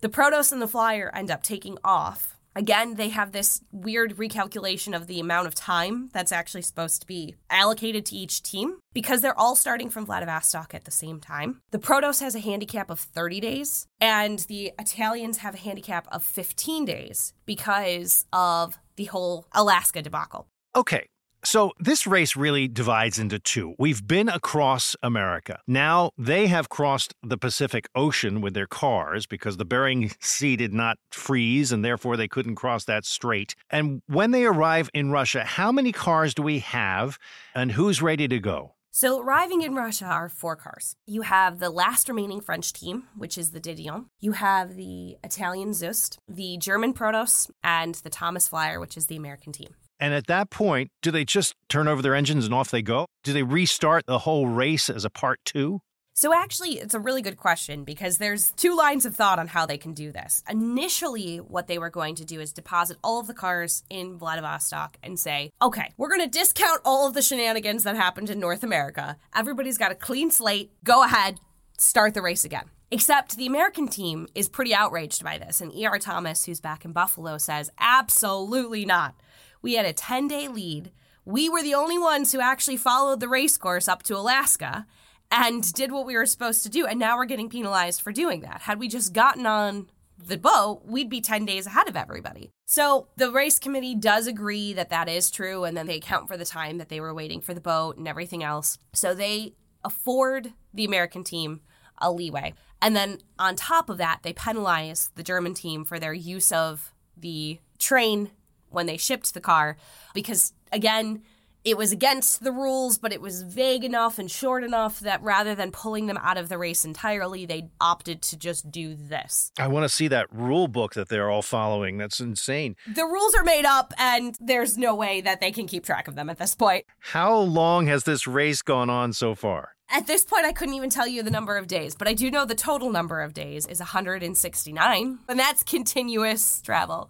The 0.01 0.09
Protos 0.09 0.51
and 0.51 0.61
the 0.61 0.67
Flyer 0.67 1.11
end 1.13 1.31
up 1.31 1.43
taking 1.43 1.77
off. 1.83 2.38
Again, 2.59 2.95
they 2.95 3.07
have 3.07 3.31
this 3.31 3.61
weird 3.71 4.17
recalculation 4.17 4.93
of 4.93 5.07
the 5.07 5.21
amount 5.21 5.47
of 5.47 5.55
time 5.55 6.09
that's 6.11 6.33
actually 6.33 6.63
supposed 6.63 6.99
to 6.99 7.07
be 7.07 7.35
allocated 7.49 8.05
to 8.07 8.17
each 8.17 8.43
team 8.43 8.79
because 8.93 9.21
they're 9.21 9.39
all 9.39 9.55
starting 9.55 9.89
from 9.89 10.05
Vladivostok 10.05 10.73
at 10.73 10.83
the 10.83 10.91
same 10.91 11.21
time. 11.21 11.61
The 11.71 11.79
Protos 11.79 12.19
has 12.19 12.35
a 12.35 12.41
handicap 12.41 12.89
of 12.89 12.99
30 12.99 13.39
days, 13.39 13.87
and 14.01 14.39
the 14.39 14.73
Italians 14.77 15.37
have 15.37 15.55
a 15.55 15.57
handicap 15.57 16.05
of 16.11 16.21
15 16.21 16.83
days 16.83 17.33
because 17.45 18.25
of 18.33 18.77
the 18.97 19.05
whole 19.05 19.45
Alaska 19.53 20.01
debacle. 20.01 20.45
Okay, 20.75 21.05
so 21.43 21.71
this 21.79 22.05
race 22.05 22.35
really 22.35 22.67
divides 22.67 23.19
into 23.19 23.39
two. 23.39 23.75
We've 23.79 24.05
been 24.05 24.29
across 24.29 24.95
America. 25.01 25.59
Now 25.67 26.11
they 26.17 26.47
have 26.47 26.69
crossed 26.69 27.13
the 27.23 27.37
Pacific 27.37 27.87
Ocean 27.95 28.41
with 28.41 28.53
their 28.53 28.67
cars 28.67 29.25
because 29.25 29.57
the 29.57 29.65
Bering 29.65 30.11
Sea 30.19 30.55
did 30.55 30.73
not 30.73 30.97
freeze 31.11 31.71
and 31.71 31.83
therefore 31.83 32.17
they 32.17 32.27
couldn't 32.27 32.55
cross 32.55 32.85
that 32.85 33.05
strait. 33.05 33.55
And 33.69 34.01
when 34.07 34.31
they 34.31 34.45
arrive 34.45 34.89
in 34.93 35.11
Russia, 35.11 35.43
how 35.43 35.71
many 35.71 35.91
cars 35.91 36.33
do 36.33 36.41
we 36.41 36.59
have 36.59 37.17
and 37.55 37.71
who's 37.71 38.01
ready 38.01 38.27
to 38.27 38.39
go? 38.39 38.75
So, 38.91 39.21
arriving 39.21 39.61
in 39.61 39.75
Russia 39.75 40.05
are 40.05 40.27
four 40.27 40.55
cars. 40.55 40.95
You 41.05 41.21
have 41.21 41.59
the 41.59 41.69
last 41.69 42.09
remaining 42.09 42.41
French 42.41 42.73
team, 42.73 43.03
which 43.15 43.37
is 43.37 43.51
the 43.51 43.59
De 43.59 43.75
Dion. 43.75 44.07
You 44.19 44.31
have 44.31 44.75
the 44.75 45.15
Italian 45.23 45.69
Zust, 45.69 46.17
the 46.27 46.57
German 46.57 46.93
Protos, 46.93 47.49
and 47.63 47.95
the 47.95 48.09
Thomas 48.09 48.47
Flyer, 48.47 48.79
which 48.79 48.97
is 48.97 49.05
the 49.05 49.15
American 49.15 49.53
team. 49.53 49.75
And 49.99 50.13
at 50.13 50.27
that 50.27 50.49
point, 50.49 50.91
do 51.01 51.11
they 51.11 51.25
just 51.25 51.55
turn 51.67 51.87
over 51.87 52.01
their 52.01 52.15
engines 52.15 52.45
and 52.45 52.53
off 52.53 52.71
they 52.71 52.81
go? 52.81 53.05
Do 53.23 53.33
they 53.33 53.43
restart 53.43 54.05
the 54.05 54.19
whole 54.19 54.47
race 54.47 54.89
as 54.89 55.05
a 55.05 55.09
part 55.09 55.39
two? 55.45 55.81
So, 56.13 56.33
actually, 56.33 56.71
it's 56.79 56.93
a 56.93 56.99
really 56.99 57.21
good 57.21 57.37
question 57.37 57.85
because 57.85 58.17
there's 58.17 58.51
two 58.51 58.75
lines 58.75 59.05
of 59.05 59.15
thought 59.15 59.39
on 59.39 59.47
how 59.47 59.65
they 59.65 59.77
can 59.77 59.93
do 59.93 60.11
this. 60.11 60.43
Initially, 60.49 61.37
what 61.37 61.67
they 61.67 61.77
were 61.77 61.89
going 61.89 62.15
to 62.15 62.25
do 62.25 62.41
is 62.41 62.51
deposit 62.51 62.97
all 63.01 63.21
of 63.21 63.27
the 63.27 63.33
cars 63.33 63.83
in 63.89 64.17
Vladivostok 64.17 64.97
and 65.01 65.17
say, 65.17 65.49
okay, 65.61 65.93
we're 65.95 66.09
going 66.09 66.29
to 66.29 66.39
discount 66.39 66.81
all 66.83 67.07
of 67.07 67.13
the 67.13 67.21
shenanigans 67.21 67.83
that 67.83 67.95
happened 67.95 68.29
in 68.29 68.37
North 68.37 68.63
America. 68.63 69.15
Everybody's 69.33 69.77
got 69.77 69.93
a 69.93 69.95
clean 69.95 70.29
slate. 70.29 70.73
Go 70.83 71.05
ahead, 71.05 71.39
start 71.77 72.13
the 72.13 72.21
race 72.21 72.43
again. 72.43 72.65
Except 72.91 73.37
the 73.37 73.47
American 73.47 73.87
team 73.87 74.27
is 74.35 74.49
pretty 74.49 74.73
outraged 74.73 75.23
by 75.23 75.37
this. 75.37 75.61
And 75.61 75.73
E.R. 75.73 75.99
Thomas, 75.99 76.43
who's 76.43 76.59
back 76.59 76.83
in 76.83 76.91
Buffalo, 76.91 77.37
says, 77.37 77.69
absolutely 77.79 78.83
not. 78.83 79.15
We 79.61 79.73
had 79.73 79.85
a 79.85 79.93
10 79.93 80.27
day 80.27 80.47
lead. 80.47 80.91
We 81.25 81.49
were 81.49 81.61
the 81.61 81.75
only 81.75 81.97
ones 81.97 82.31
who 82.31 82.39
actually 82.39 82.77
followed 82.77 83.19
the 83.19 83.29
race 83.29 83.57
course 83.57 83.87
up 83.87 84.03
to 84.03 84.17
Alaska 84.17 84.87
and 85.31 85.71
did 85.73 85.91
what 85.91 86.05
we 86.05 86.15
were 86.15 86.25
supposed 86.25 86.63
to 86.63 86.69
do. 86.69 86.85
And 86.85 86.99
now 86.99 87.17
we're 87.17 87.25
getting 87.25 87.49
penalized 87.49 88.01
for 88.01 88.11
doing 88.11 88.41
that. 88.41 88.61
Had 88.61 88.79
we 88.79 88.87
just 88.87 89.13
gotten 89.13 89.45
on 89.45 89.89
the 90.17 90.37
boat, 90.37 90.81
we'd 90.85 91.09
be 91.09 91.21
10 91.21 91.45
days 91.45 91.65
ahead 91.65 91.87
of 91.87 91.95
everybody. 91.95 92.51
So 92.65 93.07
the 93.15 93.31
race 93.31 93.59
committee 93.59 93.95
does 93.95 94.27
agree 94.27 94.73
that 94.73 94.89
that 94.89 95.07
is 95.07 95.31
true. 95.31 95.63
And 95.63 95.77
then 95.77 95.87
they 95.87 95.97
account 95.97 96.27
for 96.27 96.37
the 96.37 96.45
time 96.45 96.77
that 96.77 96.89
they 96.89 96.99
were 96.99 97.13
waiting 97.13 97.41
for 97.41 97.53
the 97.53 97.61
boat 97.61 97.97
and 97.97 98.07
everything 98.07 98.43
else. 98.43 98.79
So 98.93 99.13
they 99.13 99.53
afford 99.83 100.53
the 100.73 100.85
American 100.85 101.23
team 101.23 101.61
a 101.99 102.11
leeway. 102.11 102.53
And 102.81 102.95
then 102.95 103.19
on 103.37 103.55
top 103.55 103.89
of 103.89 103.97
that, 103.97 104.19
they 104.23 104.33
penalize 104.33 105.11
the 105.15 105.23
German 105.23 105.53
team 105.53 105.83
for 105.83 105.99
their 105.99 106.13
use 106.13 106.51
of 106.51 106.93
the 107.17 107.59
train 107.77 108.31
when 108.69 108.85
they 108.85 108.97
shipped 108.97 109.33
the 109.33 109.41
car 109.41 109.77
because, 110.13 110.53
again, 110.71 111.21
it 111.65 111.77
was 111.77 111.91
against 111.91 112.43
the 112.43 112.51
rules, 112.51 112.97
but 112.97 113.11
it 113.11 113.21
was 113.21 113.41
vague 113.43 113.83
enough 113.83 114.17
and 114.17 114.31
short 114.31 114.63
enough 114.63 115.01
that 115.01 115.21
rather 115.21 115.55
than 115.55 115.71
pulling 115.71 116.07
them 116.07 116.17
out 116.17 116.37
of 116.37 116.47
the 116.47 116.57
race 116.57 116.85
entirely, 116.85 117.45
they 117.45 117.69
opted 117.81 118.21
to 118.23 118.37
just 118.37 118.71
do 118.71 118.95
this. 118.95 119.51
I 119.59 119.67
want 119.67 119.83
to 119.83 119.89
see 119.89 120.07
that 120.07 120.27
rule 120.31 120.67
book 120.67 120.93
that 120.93 121.09
they're 121.09 121.29
all 121.29 121.41
following. 121.41 121.97
That's 121.97 122.19
insane. 122.21 122.75
The 122.87 123.03
rules 123.03 123.35
are 123.35 123.43
made 123.43 123.65
up, 123.65 123.93
and 123.97 124.37
there's 124.39 124.77
no 124.77 124.95
way 124.95 125.19
that 125.21 125.41
they 125.41 125.51
can 125.51 125.67
keep 125.67 125.83
track 125.85 126.07
of 126.07 126.15
them 126.15 126.29
at 126.29 126.39
this 126.39 126.55
point. 126.55 126.85
How 126.99 127.35
long 127.37 127.87
has 127.87 128.05
this 128.05 128.25
race 128.25 128.61
gone 128.61 128.89
on 128.89 129.11
so 129.11 129.35
far? 129.35 129.73
At 129.91 130.07
this 130.07 130.23
point, 130.23 130.45
I 130.45 130.53
couldn't 130.53 130.75
even 130.75 130.91
tell 130.91 131.07
you 131.07 131.23
the 131.23 131.31
number 131.31 131.57
of 131.57 131.67
days, 131.67 131.95
but 131.95 132.07
I 132.07 132.13
do 132.13 132.31
know 132.31 132.45
the 132.45 132.55
total 132.55 132.91
number 132.91 133.21
of 133.21 133.33
days 133.33 133.65
is 133.65 133.79
169, 133.79 135.19
and 135.27 135.39
that's 135.39 135.63
continuous 135.63 136.61
travel. 136.61 137.09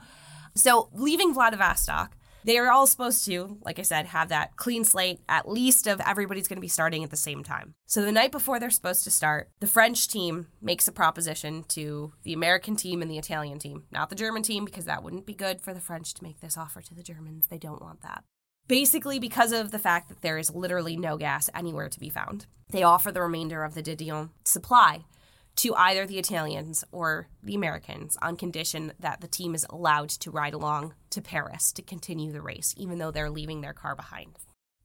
So, 0.60 0.90
leaving 0.92 1.34
Vladivostok, 1.34 2.18
they 2.44 2.58
are 2.58 2.70
all 2.70 2.86
supposed 2.86 3.24
to, 3.26 3.58
like 3.64 3.80
I 3.80 3.84
said, 3.84 4.08
have 4.08 4.28
that 4.28 4.58
clean 4.58 4.84
slate, 4.84 5.22
at 5.30 5.48
least 5.48 5.88
of 5.88 6.02
everybody's 6.06 6.50
going 6.50 6.58
to 6.58 6.62
be 6.62 6.68
starting 6.68 7.02
at 7.02 7.12
the 7.12 7.16
same 7.16 7.46
time. 7.46 7.76
So 7.86 8.02
the 8.02 8.12
night 8.12 8.34
before 8.34 8.60
they're 8.60 8.70
supposed 8.70 9.06
to 9.06 9.12
start, 9.12 9.50
the 9.62 9.68
French 9.68 10.10
team 10.10 10.48
makes 10.62 10.86
a 10.88 10.92
proposition 10.92 11.64
to 11.70 12.12
the 12.24 12.34
American 12.34 12.76
team 12.76 13.02
and 13.02 13.10
the 13.10 13.18
Italian 13.18 13.58
team, 13.58 13.84
not 13.90 14.10
the 14.10 14.18
German 14.18 14.44
team, 14.44 14.66
because 14.66 14.84
that 14.84 15.02
wouldn't 15.02 15.26
be 15.26 15.34
good 15.34 15.62
for 15.62 15.74
the 15.74 15.80
French 15.80 16.14
to 16.16 16.24
make 16.24 16.42
this 16.42 16.58
offer 16.58 16.82
to 16.82 16.94
the 16.94 17.04
Germans. 17.04 17.48
They 17.48 17.58
don't 17.58 17.82
want 17.82 18.02
that. 18.02 18.26
Basically, 18.68 19.18
because 19.18 19.54
of 19.54 19.72
the 19.72 19.80
fact 19.80 20.10
that 20.10 20.22
there 20.22 20.38
is 20.38 20.54
literally 20.54 20.98
no 20.98 21.16
gas 21.16 21.50
anywhere 21.56 21.88
to 21.88 22.00
be 22.00 22.10
found, 22.10 22.48
they 22.70 22.84
offer 22.84 23.14
the 23.14 23.22
remainder 23.22 23.64
of 23.64 23.76
the 23.76 23.82
De 23.82 23.96
Dion 23.96 24.30
supply 24.44 25.06
to 25.60 25.76
either 25.76 26.08
the 26.08 26.18
Italians 26.18 26.86
or 26.94 27.28
the 27.44 27.54
Americans 27.54 28.18
on 28.22 28.38
condition 28.38 28.94
that 28.98 29.20
the 29.20 29.28
team 29.28 29.54
is 29.54 29.66
allowed 29.70 30.08
to 30.08 30.32
ride 30.32 30.54
along 30.54 30.94
to 31.10 31.22
Paris 31.22 31.74
to 31.74 31.82
continue 31.82 32.32
the 32.32 32.42
race, 32.42 32.74
even 32.78 32.98
though 32.98 33.12
they're 33.12 33.30
leaving 33.30 33.60
their 33.60 33.74
car 33.74 33.94
behind. 33.94 34.38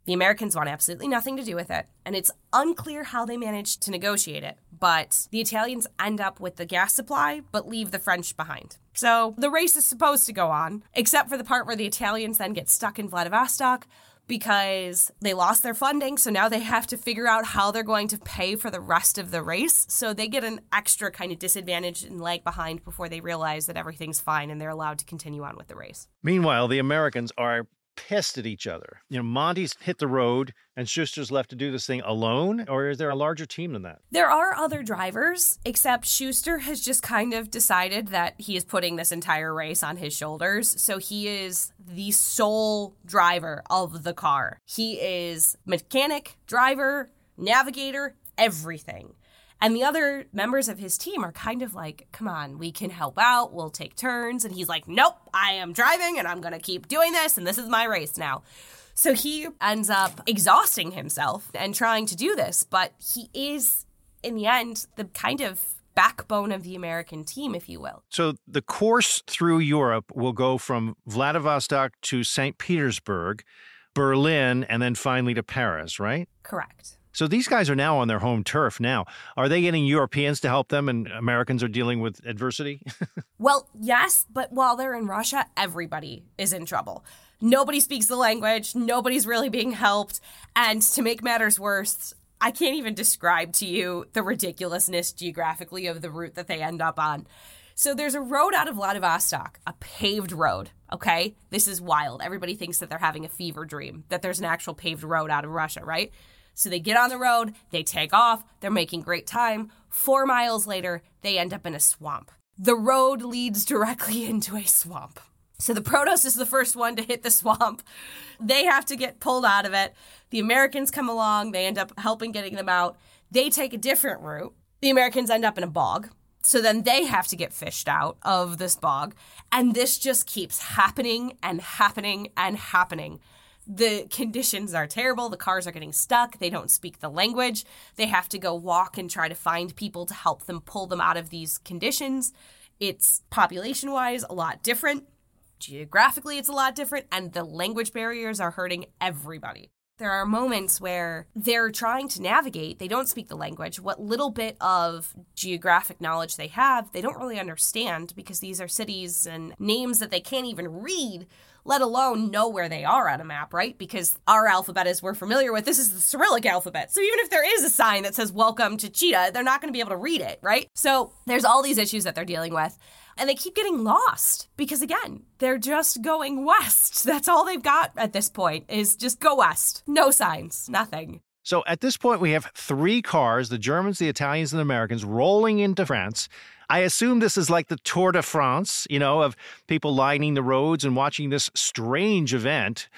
The 0.04 0.12
Americans 0.12 0.56
want 0.56 0.68
absolutely 0.68 1.06
nothing 1.06 1.37
to 1.37 1.44
do 1.44 1.54
with 1.54 1.70
it, 1.70 1.87
and 2.04 2.16
it's 2.16 2.32
unclear 2.52 3.04
how 3.04 3.24
they 3.24 3.37
managed 3.37 3.82
to 3.82 3.92
negotiate 3.92 4.42
it, 4.42 4.58
but 4.76 5.28
the 5.30 5.40
Italians 5.40 5.87
end 5.98 6.20
up 6.20 6.40
with 6.40 6.56
the 6.56 6.66
gas 6.66 6.92
supply 6.92 7.42
but 7.52 7.68
leave 7.68 7.92
the 7.92 8.00
French 8.00 8.37
behind. 8.37 8.76
So 8.94 9.34
the 9.38 9.50
race 9.50 9.76
is 9.76 9.87
supposed 9.87 10.26
to 10.26 10.32
go 10.32 10.50
on, 10.50 10.82
except 10.92 11.28
for 11.28 11.38
the 11.38 11.44
part 11.44 11.66
where 11.66 11.76
the 11.76 11.87
Italians 11.87 12.38
then 12.38 12.52
get 12.52 12.68
stuck 12.68 12.98
in 12.98 13.08
Vladivostok, 13.08 13.87
because 14.26 15.10
they 15.20 15.34
lost 15.34 15.62
their 15.62 15.74
funding. 15.74 16.16
So 16.18 16.30
now 16.30 16.48
they 16.48 16.60
have 16.60 16.87
to 16.88 16.96
figure 16.96 17.26
out 17.26 17.44
how 17.44 17.70
they're 17.70 17.82
going 17.82 18.08
to 18.08 18.18
pay 18.18 18.56
for 18.56 18.70
the 18.70 18.80
rest 18.80 19.18
of 19.18 19.30
the 19.30 19.42
race. 19.42 19.87
So 19.88 20.14
they 20.14 20.28
get 20.28 20.44
an 20.44 20.60
extra 20.72 21.10
kind 21.10 21.32
of 21.32 21.38
disadvantage 21.38 22.02
and 22.02 22.20
lag 22.20 22.44
behind 22.44 22.84
before 22.84 23.08
they 23.08 23.20
realize 23.20 23.66
that 23.66 23.76
everything's 23.76 24.20
fine 24.20 24.50
and 24.50 24.60
they're 24.60 24.70
allowed 24.70 24.98
to 24.98 25.04
continue 25.04 25.42
on 25.42 25.56
with 25.56 25.68
the 25.68 25.76
race. 25.76 26.08
Meanwhile, 26.22 26.68
the 26.68 26.78
Americans 26.78 27.32
are 27.37 27.66
pissed 27.96 28.38
at 28.38 28.46
each 28.46 28.66
other. 28.66 29.00
You 29.09 29.18
know, 29.18 29.22
Monty's 29.22 29.74
hit 29.80 29.98
the 29.98 30.07
road 30.07 30.52
and 30.76 30.88
Schuster's 30.88 31.30
left 31.30 31.50
to 31.50 31.57
do 31.57 31.70
this 31.70 31.87
thing 31.87 32.02
alone, 32.04 32.66
or 32.68 32.88
is 32.88 32.98
there 32.98 33.11
a 33.11 33.14
larger 33.14 33.46
team 33.46 33.72
than 33.72 33.83
that? 33.83 34.00
There 34.11 34.30
are 34.30 34.54
other 34.54 34.83
drivers, 34.83 35.59
except 35.64 36.07
Schuster 36.07 36.59
has 36.59 36.80
just 36.80 37.02
kind 37.02 37.33
of 37.33 37.50
decided 37.50 38.09
that 38.09 38.35
he 38.38 38.57
is 38.57 38.64
putting 38.64 38.96
this 38.96 39.12
entire 39.12 39.54
race 39.54 39.83
on 39.83 39.96
his 39.96 40.16
shoulders. 40.16 40.80
So 40.80 40.98
he 40.98 41.28
is 41.28 41.72
the 41.87 42.11
sole 42.11 42.96
driver 43.04 43.62
of 43.70 44.02
the 44.02 44.14
car. 44.14 44.59
He 44.64 44.94
is 44.94 45.57
mechanic, 45.64 46.37
driver, 46.46 47.11
navigator, 47.37 48.16
everything. 48.37 49.14
And 49.64 49.74
the 49.74 49.83
other 49.83 50.27
members 50.31 50.68
of 50.68 50.79
his 50.79 50.98
team 50.98 51.24
are 51.24 51.33
kind 51.33 51.62
of 51.62 51.74
like, 51.74 52.07
come 52.12 52.29
on, 52.29 52.59
we 52.59 52.70
can 52.70 52.90
help 52.90 53.18
out. 53.18 53.55
We'll 53.55 53.70
take 53.70 53.96
turns. 53.96 54.44
And 54.44 54.55
he's 54.55 54.68
like, 54.68 54.87
nope, 54.87 55.16
I 55.33 55.53
am 55.53 55.72
driving 55.72 56.18
and 56.18 56.29
I'm 56.29 56.42
going 56.42 56.53
to 56.53 56.61
keep 56.61 56.87
doing 56.87 57.12
this. 57.12 57.38
And 57.38 57.46
this 57.46 57.57
is 57.57 57.66
my 57.70 57.85
race 57.85 58.18
now. 58.18 58.42
So 58.92 59.14
he 59.14 59.48
ends 59.62 59.88
up 59.88 60.20
exhausting 60.27 60.90
himself 60.90 61.50
and 61.55 61.74
trying 61.74 62.05
to 62.09 62.14
do 62.14 62.37
this. 62.37 62.62
But 62.62 62.92
he 62.98 63.31
is, 63.33 63.87
in 64.22 64.35
the 64.35 64.44
end, 64.44 64.85
the 64.96 65.07
kind 65.07 65.40
of 65.40 65.64
backbone 65.94 66.53
of 66.53 66.62
the 66.62 66.77
American 66.77 67.24
team, 67.24 67.55
if 67.55 67.66
you 67.66 67.81
will. 67.81 68.03
So 68.11 68.35
the 68.46 68.61
course 68.61 69.22
through 69.27 69.61
Europe 69.61 70.12
will 70.14 70.35
go 70.35 70.59
from 70.59 70.94
Vladivostok 71.07 71.92
to 72.03 72.22
St. 72.22 72.59
Petersburg, 72.59 73.42
Berlin, 73.94 74.64
and 74.64 74.83
then 74.83 74.94
finally 74.94 75.33
to 75.33 75.42
Paris, 75.42 75.98
right? 75.98 76.29
Correct. 76.42 76.98
So 77.14 77.29
these 77.29 77.46
guys 77.46 77.70
are 77.70 77.77
now 77.77 77.98
on 77.98 78.09
their 78.09 78.18
home 78.18 78.42
turf 78.42 78.81
now. 78.81 79.07
Are 79.37 79.48
they 79.48 79.61
getting 79.62 79.87
Europeans 79.87 80.40
to 80.40 80.48
help 80.48 80.68
them 80.68 80.88
and 80.88 81.07
Americans 81.07 81.62
are 81.62 81.68
dealing 81.68 82.00
with 82.00 82.20
adversity? 82.27 82.83
well, 83.38 83.68
yes, 83.81 84.27
but 84.31 84.53
while 84.53 84.77
they're 84.77 84.94
in 84.94 85.07
Russia, 85.07 85.46
everybody 85.57 86.24
is 86.37 86.53
in 86.53 86.66
trouble. 86.66 87.05
Nobody 87.40 87.79
speaks 87.79 88.07
the 88.07 88.16
language, 88.16 88.74
nobody's 88.74 89.27
really 89.27 89.48
being 89.48 89.72
helped, 89.72 90.20
and 90.57 90.83
to 90.83 91.03
make 91.03 91.22
matters 91.22 91.59
worse, 91.61 92.14
I 92.40 92.50
can't 92.50 92.77
even 92.77 92.94
describe 92.94 93.53
to 93.55 93.66
you 93.66 94.07
the 94.12 94.22
ridiculousness 94.22 95.12
geographically 95.12 95.87
of 95.87 96.03
the 96.03 96.11
route 96.11 96.35
that 96.35 96.48
they 96.48 96.62
end 96.62 96.83
up 96.83 96.98
on. 96.98 97.27
So 97.77 97.94
there's 97.94 98.14
a 98.14 98.20
road 98.20 98.55
out 98.55 98.68
of 98.68 98.77
Vladivostok, 98.77 99.59
a 99.66 99.74
paved 99.74 100.33
road. 100.33 100.70
Okay. 100.92 101.35
This 101.50 101.66
is 101.66 101.81
wild. 101.81 102.22
Everybody 102.22 102.55
thinks 102.55 102.79
that 102.79 102.88
they're 102.88 102.98
having 102.98 103.24
a 103.24 103.29
fever 103.29 103.64
dream, 103.64 104.05
that 104.11 104.22
there's 104.22 104.38
an 104.38 104.44
actual 104.44 104.74
paved 104.74 105.03
road 105.03 105.31
out 105.31 105.44
of 105.44 105.50
Russia, 105.50 105.85
right? 105.85 106.12
So 106.55 106.71
they 106.71 106.81
get 106.81 106.97
on 106.97 107.11
the 107.11 107.19
road, 107.19 107.55
they 107.71 107.83
take 107.83 108.14
off, 108.14 108.45
they're 108.61 108.71
making 108.71 109.03
great 109.03 109.27
time. 109.27 109.71
Four 109.88 110.25
miles 110.25 110.67
later, 110.67 111.03
they 111.23 111.38
end 111.38 111.53
up 111.53 111.67
in 111.67 111.75
a 111.75 111.81
swamp. 111.81 112.31
The 112.57 112.77
road 112.77 113.23
leads 113.23 113.64
directly 113.64 114.25
into 114.29 114.57
a 114.57 114.64
swamp. 114.64 115.21
So 115.59 115.73
the 115.73 115.81
Protos 115.81 116.25
is 116.25 116.35
the 116.35 116.47
first 116.47 116.77
one 116.77 116.97
to 116.97 117.03
hit 117.03 117.23
the 117.23 117.31
swamp. 117.31 117.83
They 118.40 118.64
have 118.64 118.85
to 118.87 118.97
get 118.97 119.21
pulled 119.21 119.45
out 119.45 119.67
of 119.67 119.73
it. 119.73 119.95
The 120.31 120.40
Americans 120.40 120.90
come 120.90 121.09
along, 121.09 121.53
they 121.53 121.67
end 121.67 121.79
up 121.79 121.93
helping 121.99 122.33
getting 122.33 122.55
them 122.55 122.69
out. 122.69 122.97
They 123.31 123.51
take 123.51 123.73
a 123.73 123.79
different 123.79 124.21
route. 124.21 124.55
The 124.81 124.90
Americans 124.90 125.31
end 125.31 125.45
up 125.45 125.57
in 125.57 125.64
a 125.64 125.69
bog. 125.69 126.11
So 126.43 126.61
then 126.61 126.83
they 126.83 127.05
have 127.07 127.27
to 127.29 127.37
get 127.37 127.55
fished 127.55 127.88
out 127.88 128.19
of 128.23 128.59
this 128.59 128.77
bog. 128.77 129.14
And 129.51 129.75
this 129.75 129.97
just 129.97 130.27
keeps 130.27 130.61
happening 130.61 131.38
and 131.43 131.61
happening 131.61 132.29
and 132.37 132.57
happening 132.59 133.21
the 133.66 134.07
conditions 134.11 134.74
are 134.74 134.87
terrible. 134.87 135.29
The 135.29 135.37
cars 135.37 135.66
are 135.66 135.72
getting 135.72 135.92
stuck. 135.92 136.38
They 136.38 136.50
don't 136.50 136.70
speak 136.70 137.00
the 137.00 137.09
language. 137.09 137.64
They 137.96 138.07
have 138.07 138.29
to 138.31 138.38
go 138.38 138.55
walk 138.55 138.98
and 138.98 139.11
try 139.11 139.29
to 139.29 139.35
find 139.35 139.74
people 139.74 140.07
to 140.07 140.14
help 140.14 140.44
them 140.44 140.61
pull 140.61 140.87
them 140.87 141.00
out 141.00 141.16
of 141.16 141.31
these 141.31 141.59
conditions. 141.59 142.33
It's 142.81 143.22
population 143.31 143.90
wise 143.90 144.24
a 144.29 144.35
lot 144.35 144.62
different. 144.62 145.09
Geographically, 145.59 146.38
it's 146.38 146.48
a 146.48 146.53
lot 146.53 146.74
different. 146.74 147.07
And 147.11 147.33
the 147.33 147.44
language 147.44 147.92
barriers 147.92 148.40
are 148.40 148.50
hurting 148.50 148.87
everybody. 149.00 149.70
There 149.98 150.11
are 150.11 150.27
moments 150.27 150.81
where 150.81 151.29
they're 151.37 151.70
trying 151.70 152.09
to 152.09 152.22
navigate, 152.22 152.81
they 152.81 152.88
don't 152.88 153.09
speak 153.09 153.29
the 153.29 153.37
language. 153.37 153.79
What 153.79 154.00
little 154.00 154.31
bit 154.31 154.57
of 154.61 155.14
geographic 155.37 156.00
knowledge 156.00 156.37
they 156.37 156.48
have, 156.48 156.90
they 156.90 157.00
don't 157.00 157.16
really 157.16 157.38
understand 157.38 158.12
because 158.16 158.40
these 158.40 158.61
are 158.61 158.66
cities 158.66 159.25
and 159.25 159.54
names 159.60 160.00
that 160.00 160.10
they 160.10 160.19
can't 160.19 160.48
even 160.48 160.83
read 160.83 161.29
let 161.65 161.81
alone 161.81 162.31
know 162.31 162.48
where 162.48 162.69
they 162.69 162.85
are 162.85 163.08
on 163.08 163.21
a 163.21 163.25
map, 163.25 163.54
right? 163.54 163.77
Because 163.79 164.19
our 164.27 164.46
alphabet, 164.46 164.87
as 164.87 165.02
we're 165.02 165.15
familiar 165.15 165.52
with, 165.52 165.65
this 165.65 165.79
is 165.79 165.92
the 165.92 166.00
Cyrillic 166.00 166.46
alphabet. 166.46 166.92
So 166.92 167.00
even 167.00 167.19
if 167.21 167.31
there 167.31 167.56
is 167.56 167.65
a 167.65 167.71
sign 167.71 168.02
that 168.02 168.15
says 168.15 168.31
welcome 168.33 168.77
to 168.79 168.90
Chita, 168.90 169.31
they're 169.33 169.42
not 169.42 169.60
going 169.60 169.73
to 169.73 169.77
be 169.77 169.81
able 169.81 169.90
to 169.90 169.96
read 169.96 170.21
it, 170.21 170.38
right? 170.42 170.69
So 170.75 171.12
there's 171.27 171.44
all 171.44 171.62
these 171.62 171.79
issues 171.79 172.04
that 172.04 172.15
they're 172.15 172.25
dealing 172.25 172.52
with. 172.52 172.79
And 173.17 173.29
they 173.29 173.35
keep 173.35 173.54
getting 173.54 173.85
lost 173.85 174.48
because, 174.56 174.83
again, 174.83 175.23
they're 175.38 175.58
just 175.58 176.02
going 176.02 176.44
west. 176.44 177.04
That's 177.04 177.29
all 177.29 177.44
they've 177.44 177.62
got 177.62 177.92
at 177.96 178.12
this 178.12 178.29
point 178.29 178.65
is 178.69 178.96
just 178.96 179.21
go 179.21 179.37
west. 179.37 179.85
No 179.87 180.10
signs, 180.10 180.69
nothing. 180.69 181.21
So 181.44 181.62
at 181.67 181.83
this 181.83 181.98
point, 181.98 182.21
we 182.23 182.31
have 182.31 182.50
three 182.54 183.02
cars 183.02 183.50
the 183.50 183.58
Germans, 183.58 183.98
the 183.98 184.08
Italians, 184.08 184.52
and 184.52 184.58
the 184.58 184.62
Americans 184.62 185.04
rolling 185.04 185.58
into 185.58 185.85
France. 185.85 186.29
I 186.75 186.79
assume 186.79 187.20
this 187.20 187.37
is 187.37 187.48
like 187.48 187.68
the 187.68 187.77
Tour 187.77 188.10
de 188.10 188.20
France, 188.20 188.85
you 188.90 188.98
know, 188.98 189.22
of 189.22 189.37
people 189.68 189.94
lining 189.94 190.35
the 190.35 190.42
roads 190.42 190.85
and 190.85 190.96
watching 190.96 191.31
this 191.31 191.48
strange 191.54 192.35
event 192.35 192.88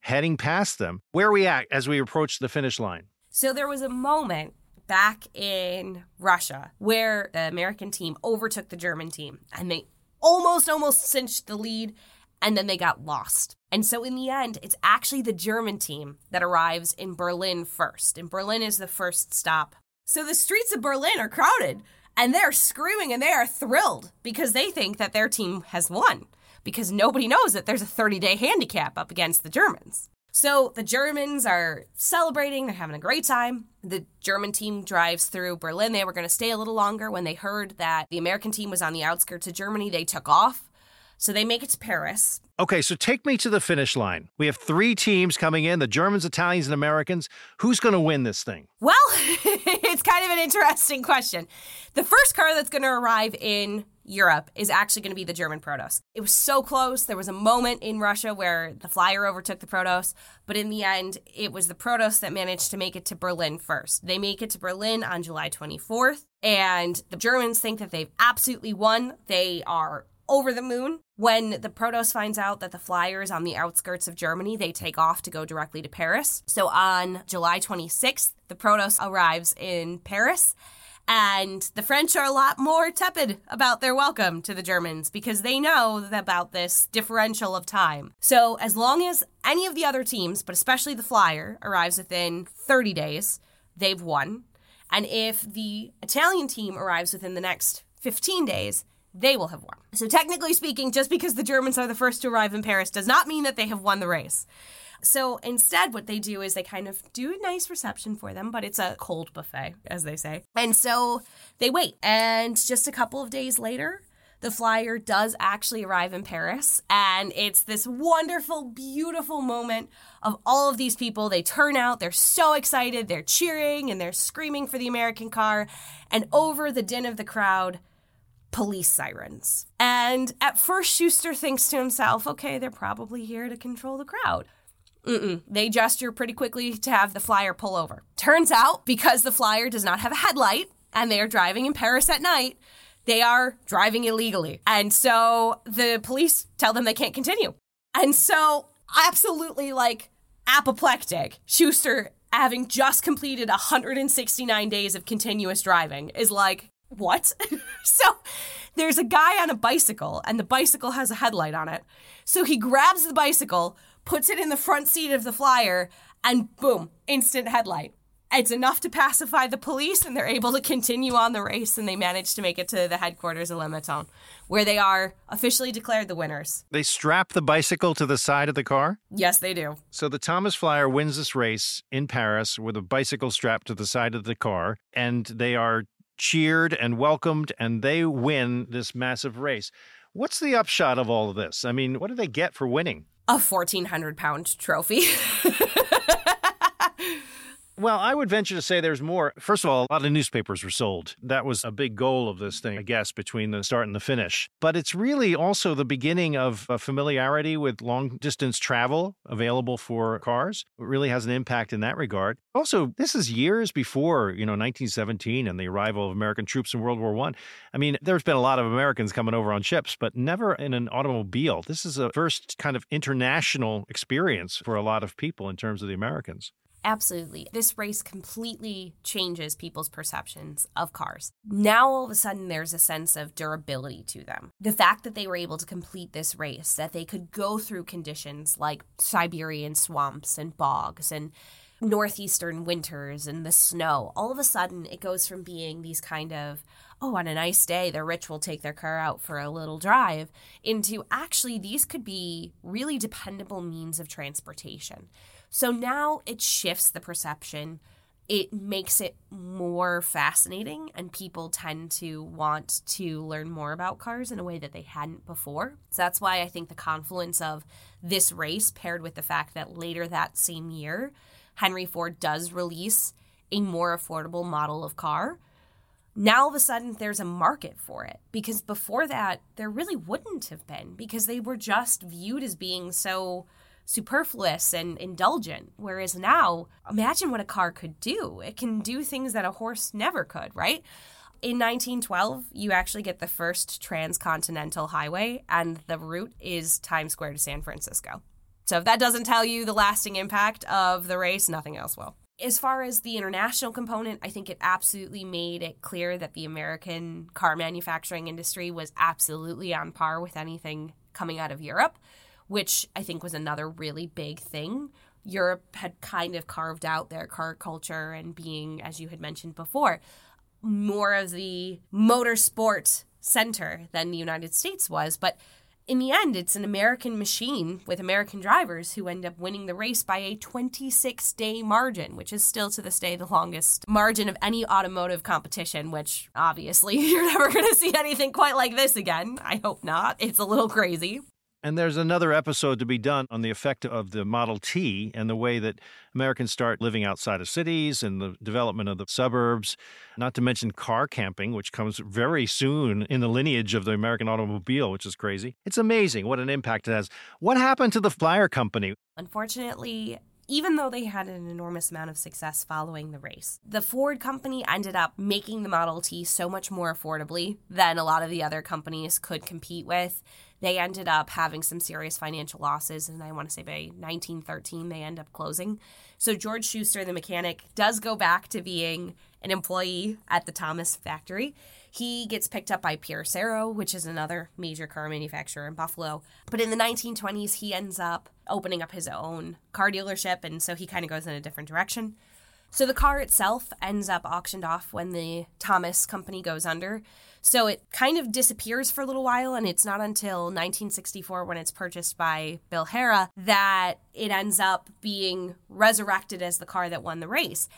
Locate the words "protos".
55.60-56.00, 59.66-60.14, 61.74-62.20, 71.68-72.12, 78.54-78.98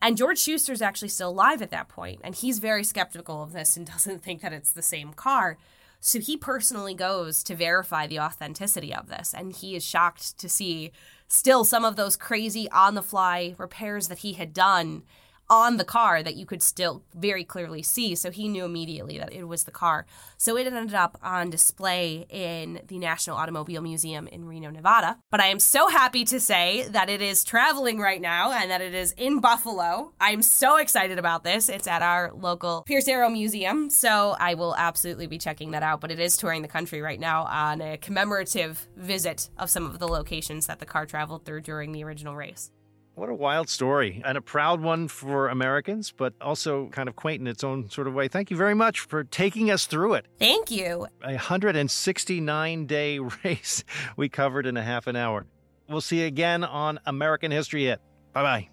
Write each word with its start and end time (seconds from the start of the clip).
And 0.00 0.16
George 0.16 0.38
Schuster's 0.38 0.80
actually 0.80 1.08
still 1.08 1.28
alive 1.28 1.60
at 1.60 1.70
that 1.72 1.90
point, 1.90 2.22
and 2.24 2.34
he's 2.34 2.58
very 2.58 2.82
skeptical 2.82 3.42
of 3.42 3.52
this 3.52 3.76
and 3.76 3.86
doesn't 3.92 4.22
think 4.22 4.40
that 4.40 4.54
it's 4.54 4.72
the 4.72 4.80
same 4.80 5.12
car. 5.12 5.58
So 6.00 6.20
he 6.20 6.38
personally 6.38 6.94
goes 6.94 7.42
to 7.42 7.54
verify 7.54 8.06
the 8.06 8.20
authenticity 8.20 8.94
of 8.94 9.08
this, 9.08 9.34
and 9.36 9.54
he 9.54 9.76
is 9.76 9.84
shocked 9.84 10.38
to 10.38 10.48
see 10.48 10.90
still 11.26 11.64
some 11.64 11.84
of 11.84 11.96
those 11.96 12.16
crazy 12.16 12.70
on 12.70 12.94
the 12.94 13.02
fly 13.02 13.54
repairs 13.58 14.08
that 14.08 14.20
he 14.20 14.32
had 14.32 14.54
done 14.54 15.02
on 15.50 15.76
the 15.76 15.84
car 15.84 16.22
that 16.22 16.36
you 16.36 16.46
could 16.46 16.62
still 16.62 17.02
very 17.14 17.44
clearly 17.44 17.82
see. 17.82 18.14
So 18.14 18.30
he 18.30 18.48
knew 18.48 18.64
immediately 18.64 19.18
that 19.18 19.32
it 19.32 19.44
was 19.44 19.64
the 19.64 19.70
car. 19.70 20.06
So 20.36 20.56
it 20.56 20.66
ended 20.66 20.94
up 20.94 21.18
on 21.22 21.50
display 21.50 22.26
in 22.28 22.80
the 22.86 22.98
National 22.98 23.36
Automobile 23.36 23.82
Museum 23.82 24.28
in 24.28 24.44
Reno, 24.44 24.70
Nevada. 24.70 25.18
But 25.30 25.40
I 25.40 25.46
am 25.46 25.58
so 25.58 25.88
happy 25.88 26.24
to 26.26 26.38
say 26.38 26.86
that 26.90 27.08
it 27.08 27.22
is 27.22 27.44
traveling 27.44 27.98
right 27.98 28.20
now 28.20 28.52
and 28.52 28.70
that 28.70 28.80
it 28.80 28.94
is 28.94 29.12
in 29.12 29.40
Buffalo. 29.40 30.12
I'm 30.20 30.42
so 30.42 30.76
excited 30.76 31.18
about 31.18 31.44
this. 31.44 31.68
It's 31.68 31.86
at 31.86 32.02
our 32.02 32.32
local 32.32 32.82
Pierce 32.82 33.08
Arrow 33.08 33.30
Museum. 33.30 33.90
So 33.90 34.36
I 34.38 34.54
will 34.54 34.74
absolutely 34.76 35.26
be 35.26 35.38
checking 35.38 35.70
that 35.72 35.82
out. 35.82 36.00
But 36.00 36.10
it 36.10 36.20
is 36.20 36.36
touring 36.36 36.62
the 36.62 36.68
country 36.68 37.00
right 37.00 37.20
now 37.20 37.44
on 37.44 37.80
a 37.80 37.96
commemorative 37.96 38.86
visit 38.96 39.48
of 39.58 39.70
some 39.70 39.86
of 39.86 39.98
the 39.98 40.08
locations 40.08 40.66
that 40.66 40.78
the 40.78 40.86
car 40.86 41.06
traveled 41.06 41.44
through 41.44 41.62
during 41.62 41.92
the 41.92 42.04
original 42.04 42.36
race. 42.36 42.70
What 43.18 43.28
a 43.28 43.34
wild 43.34 43.68
story 43.68 44.22
and 44.24 44.38
a 44.38 44.40
proud 44.40 44.80
one 44.80 45.08
for 45.08 45.48
Americans, 45.48 46.12
but 46.16 46.34
also 46.40 46.86
kind 46.90 47.08
of 47.08 47.16
quaint 47.16 47.40
in 47.40 47.48
its 47.48 47.64
own 47.64 47.90
sort 47.90 48.06
of 48.06 48.14
way. 48.14 48.28
Thank 48.28 48.48
you 48.52 48.56
very 48.56 48.74
much 48.74 49.00
for 49.00 49.24
taking 49.24 49.72
us 49.72 49.86
through 49.86 50.14
it. 50.14 50.26
Thank 50.38 50.70
you. 50.70 51.08
A 51.24 51.32
169 51.32 52.86
day 52.86 53.18
race 53.44 53.82
we 54.16 54.28
covered 54.28 54.66
in 54.66 54.76
a 54.76 54.84
half 54.84 55.08
an 55.08 55.16
hour. 55.16 55.46
We'll 55.88 56.00
see 56.00 56.20
you 56.20 56.26
again 56.26 56.62
on 56.62 57.00
American 57.06 57.50
History 57.50 57.86
Hit. 57.86 58.00
Bye 58.32 58.42
bye. 58.42 58.68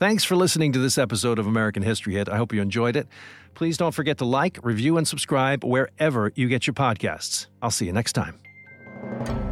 Thanks 0.00 0.24
for 0.24 0.34
listening 0.34 0.72
to 0.72 0.80
this 0.80 0.98
episode 0.98 1.38
of 1.38 1.46
American 1.46 1.84
History 1.84 2.14
Hit. 2.14 2.28
I 2.28 2.36
hope 2.36 2.52
you 2.52 2.60
enjoyed 2.60 2.96
it. 2.96 3.06
Please 3.54 3.76
don't 3.76 3.92
forget 3.92 4.18
to 4.18 4.24
like, 4.24 4.58
review, 4.64 4.96
and 4.96 5.06
subscribe 5.06 5.62
wherever 5.62 6.32
you 6.34 6.48
get 6.48 6.66
your 6.66 6.74
podcasts. 6.74 7.46
I'll 7.62 7.70
see 7.70 7.86
you 7.86 7.92
next 7.92 8.14
time. 8.14 9.51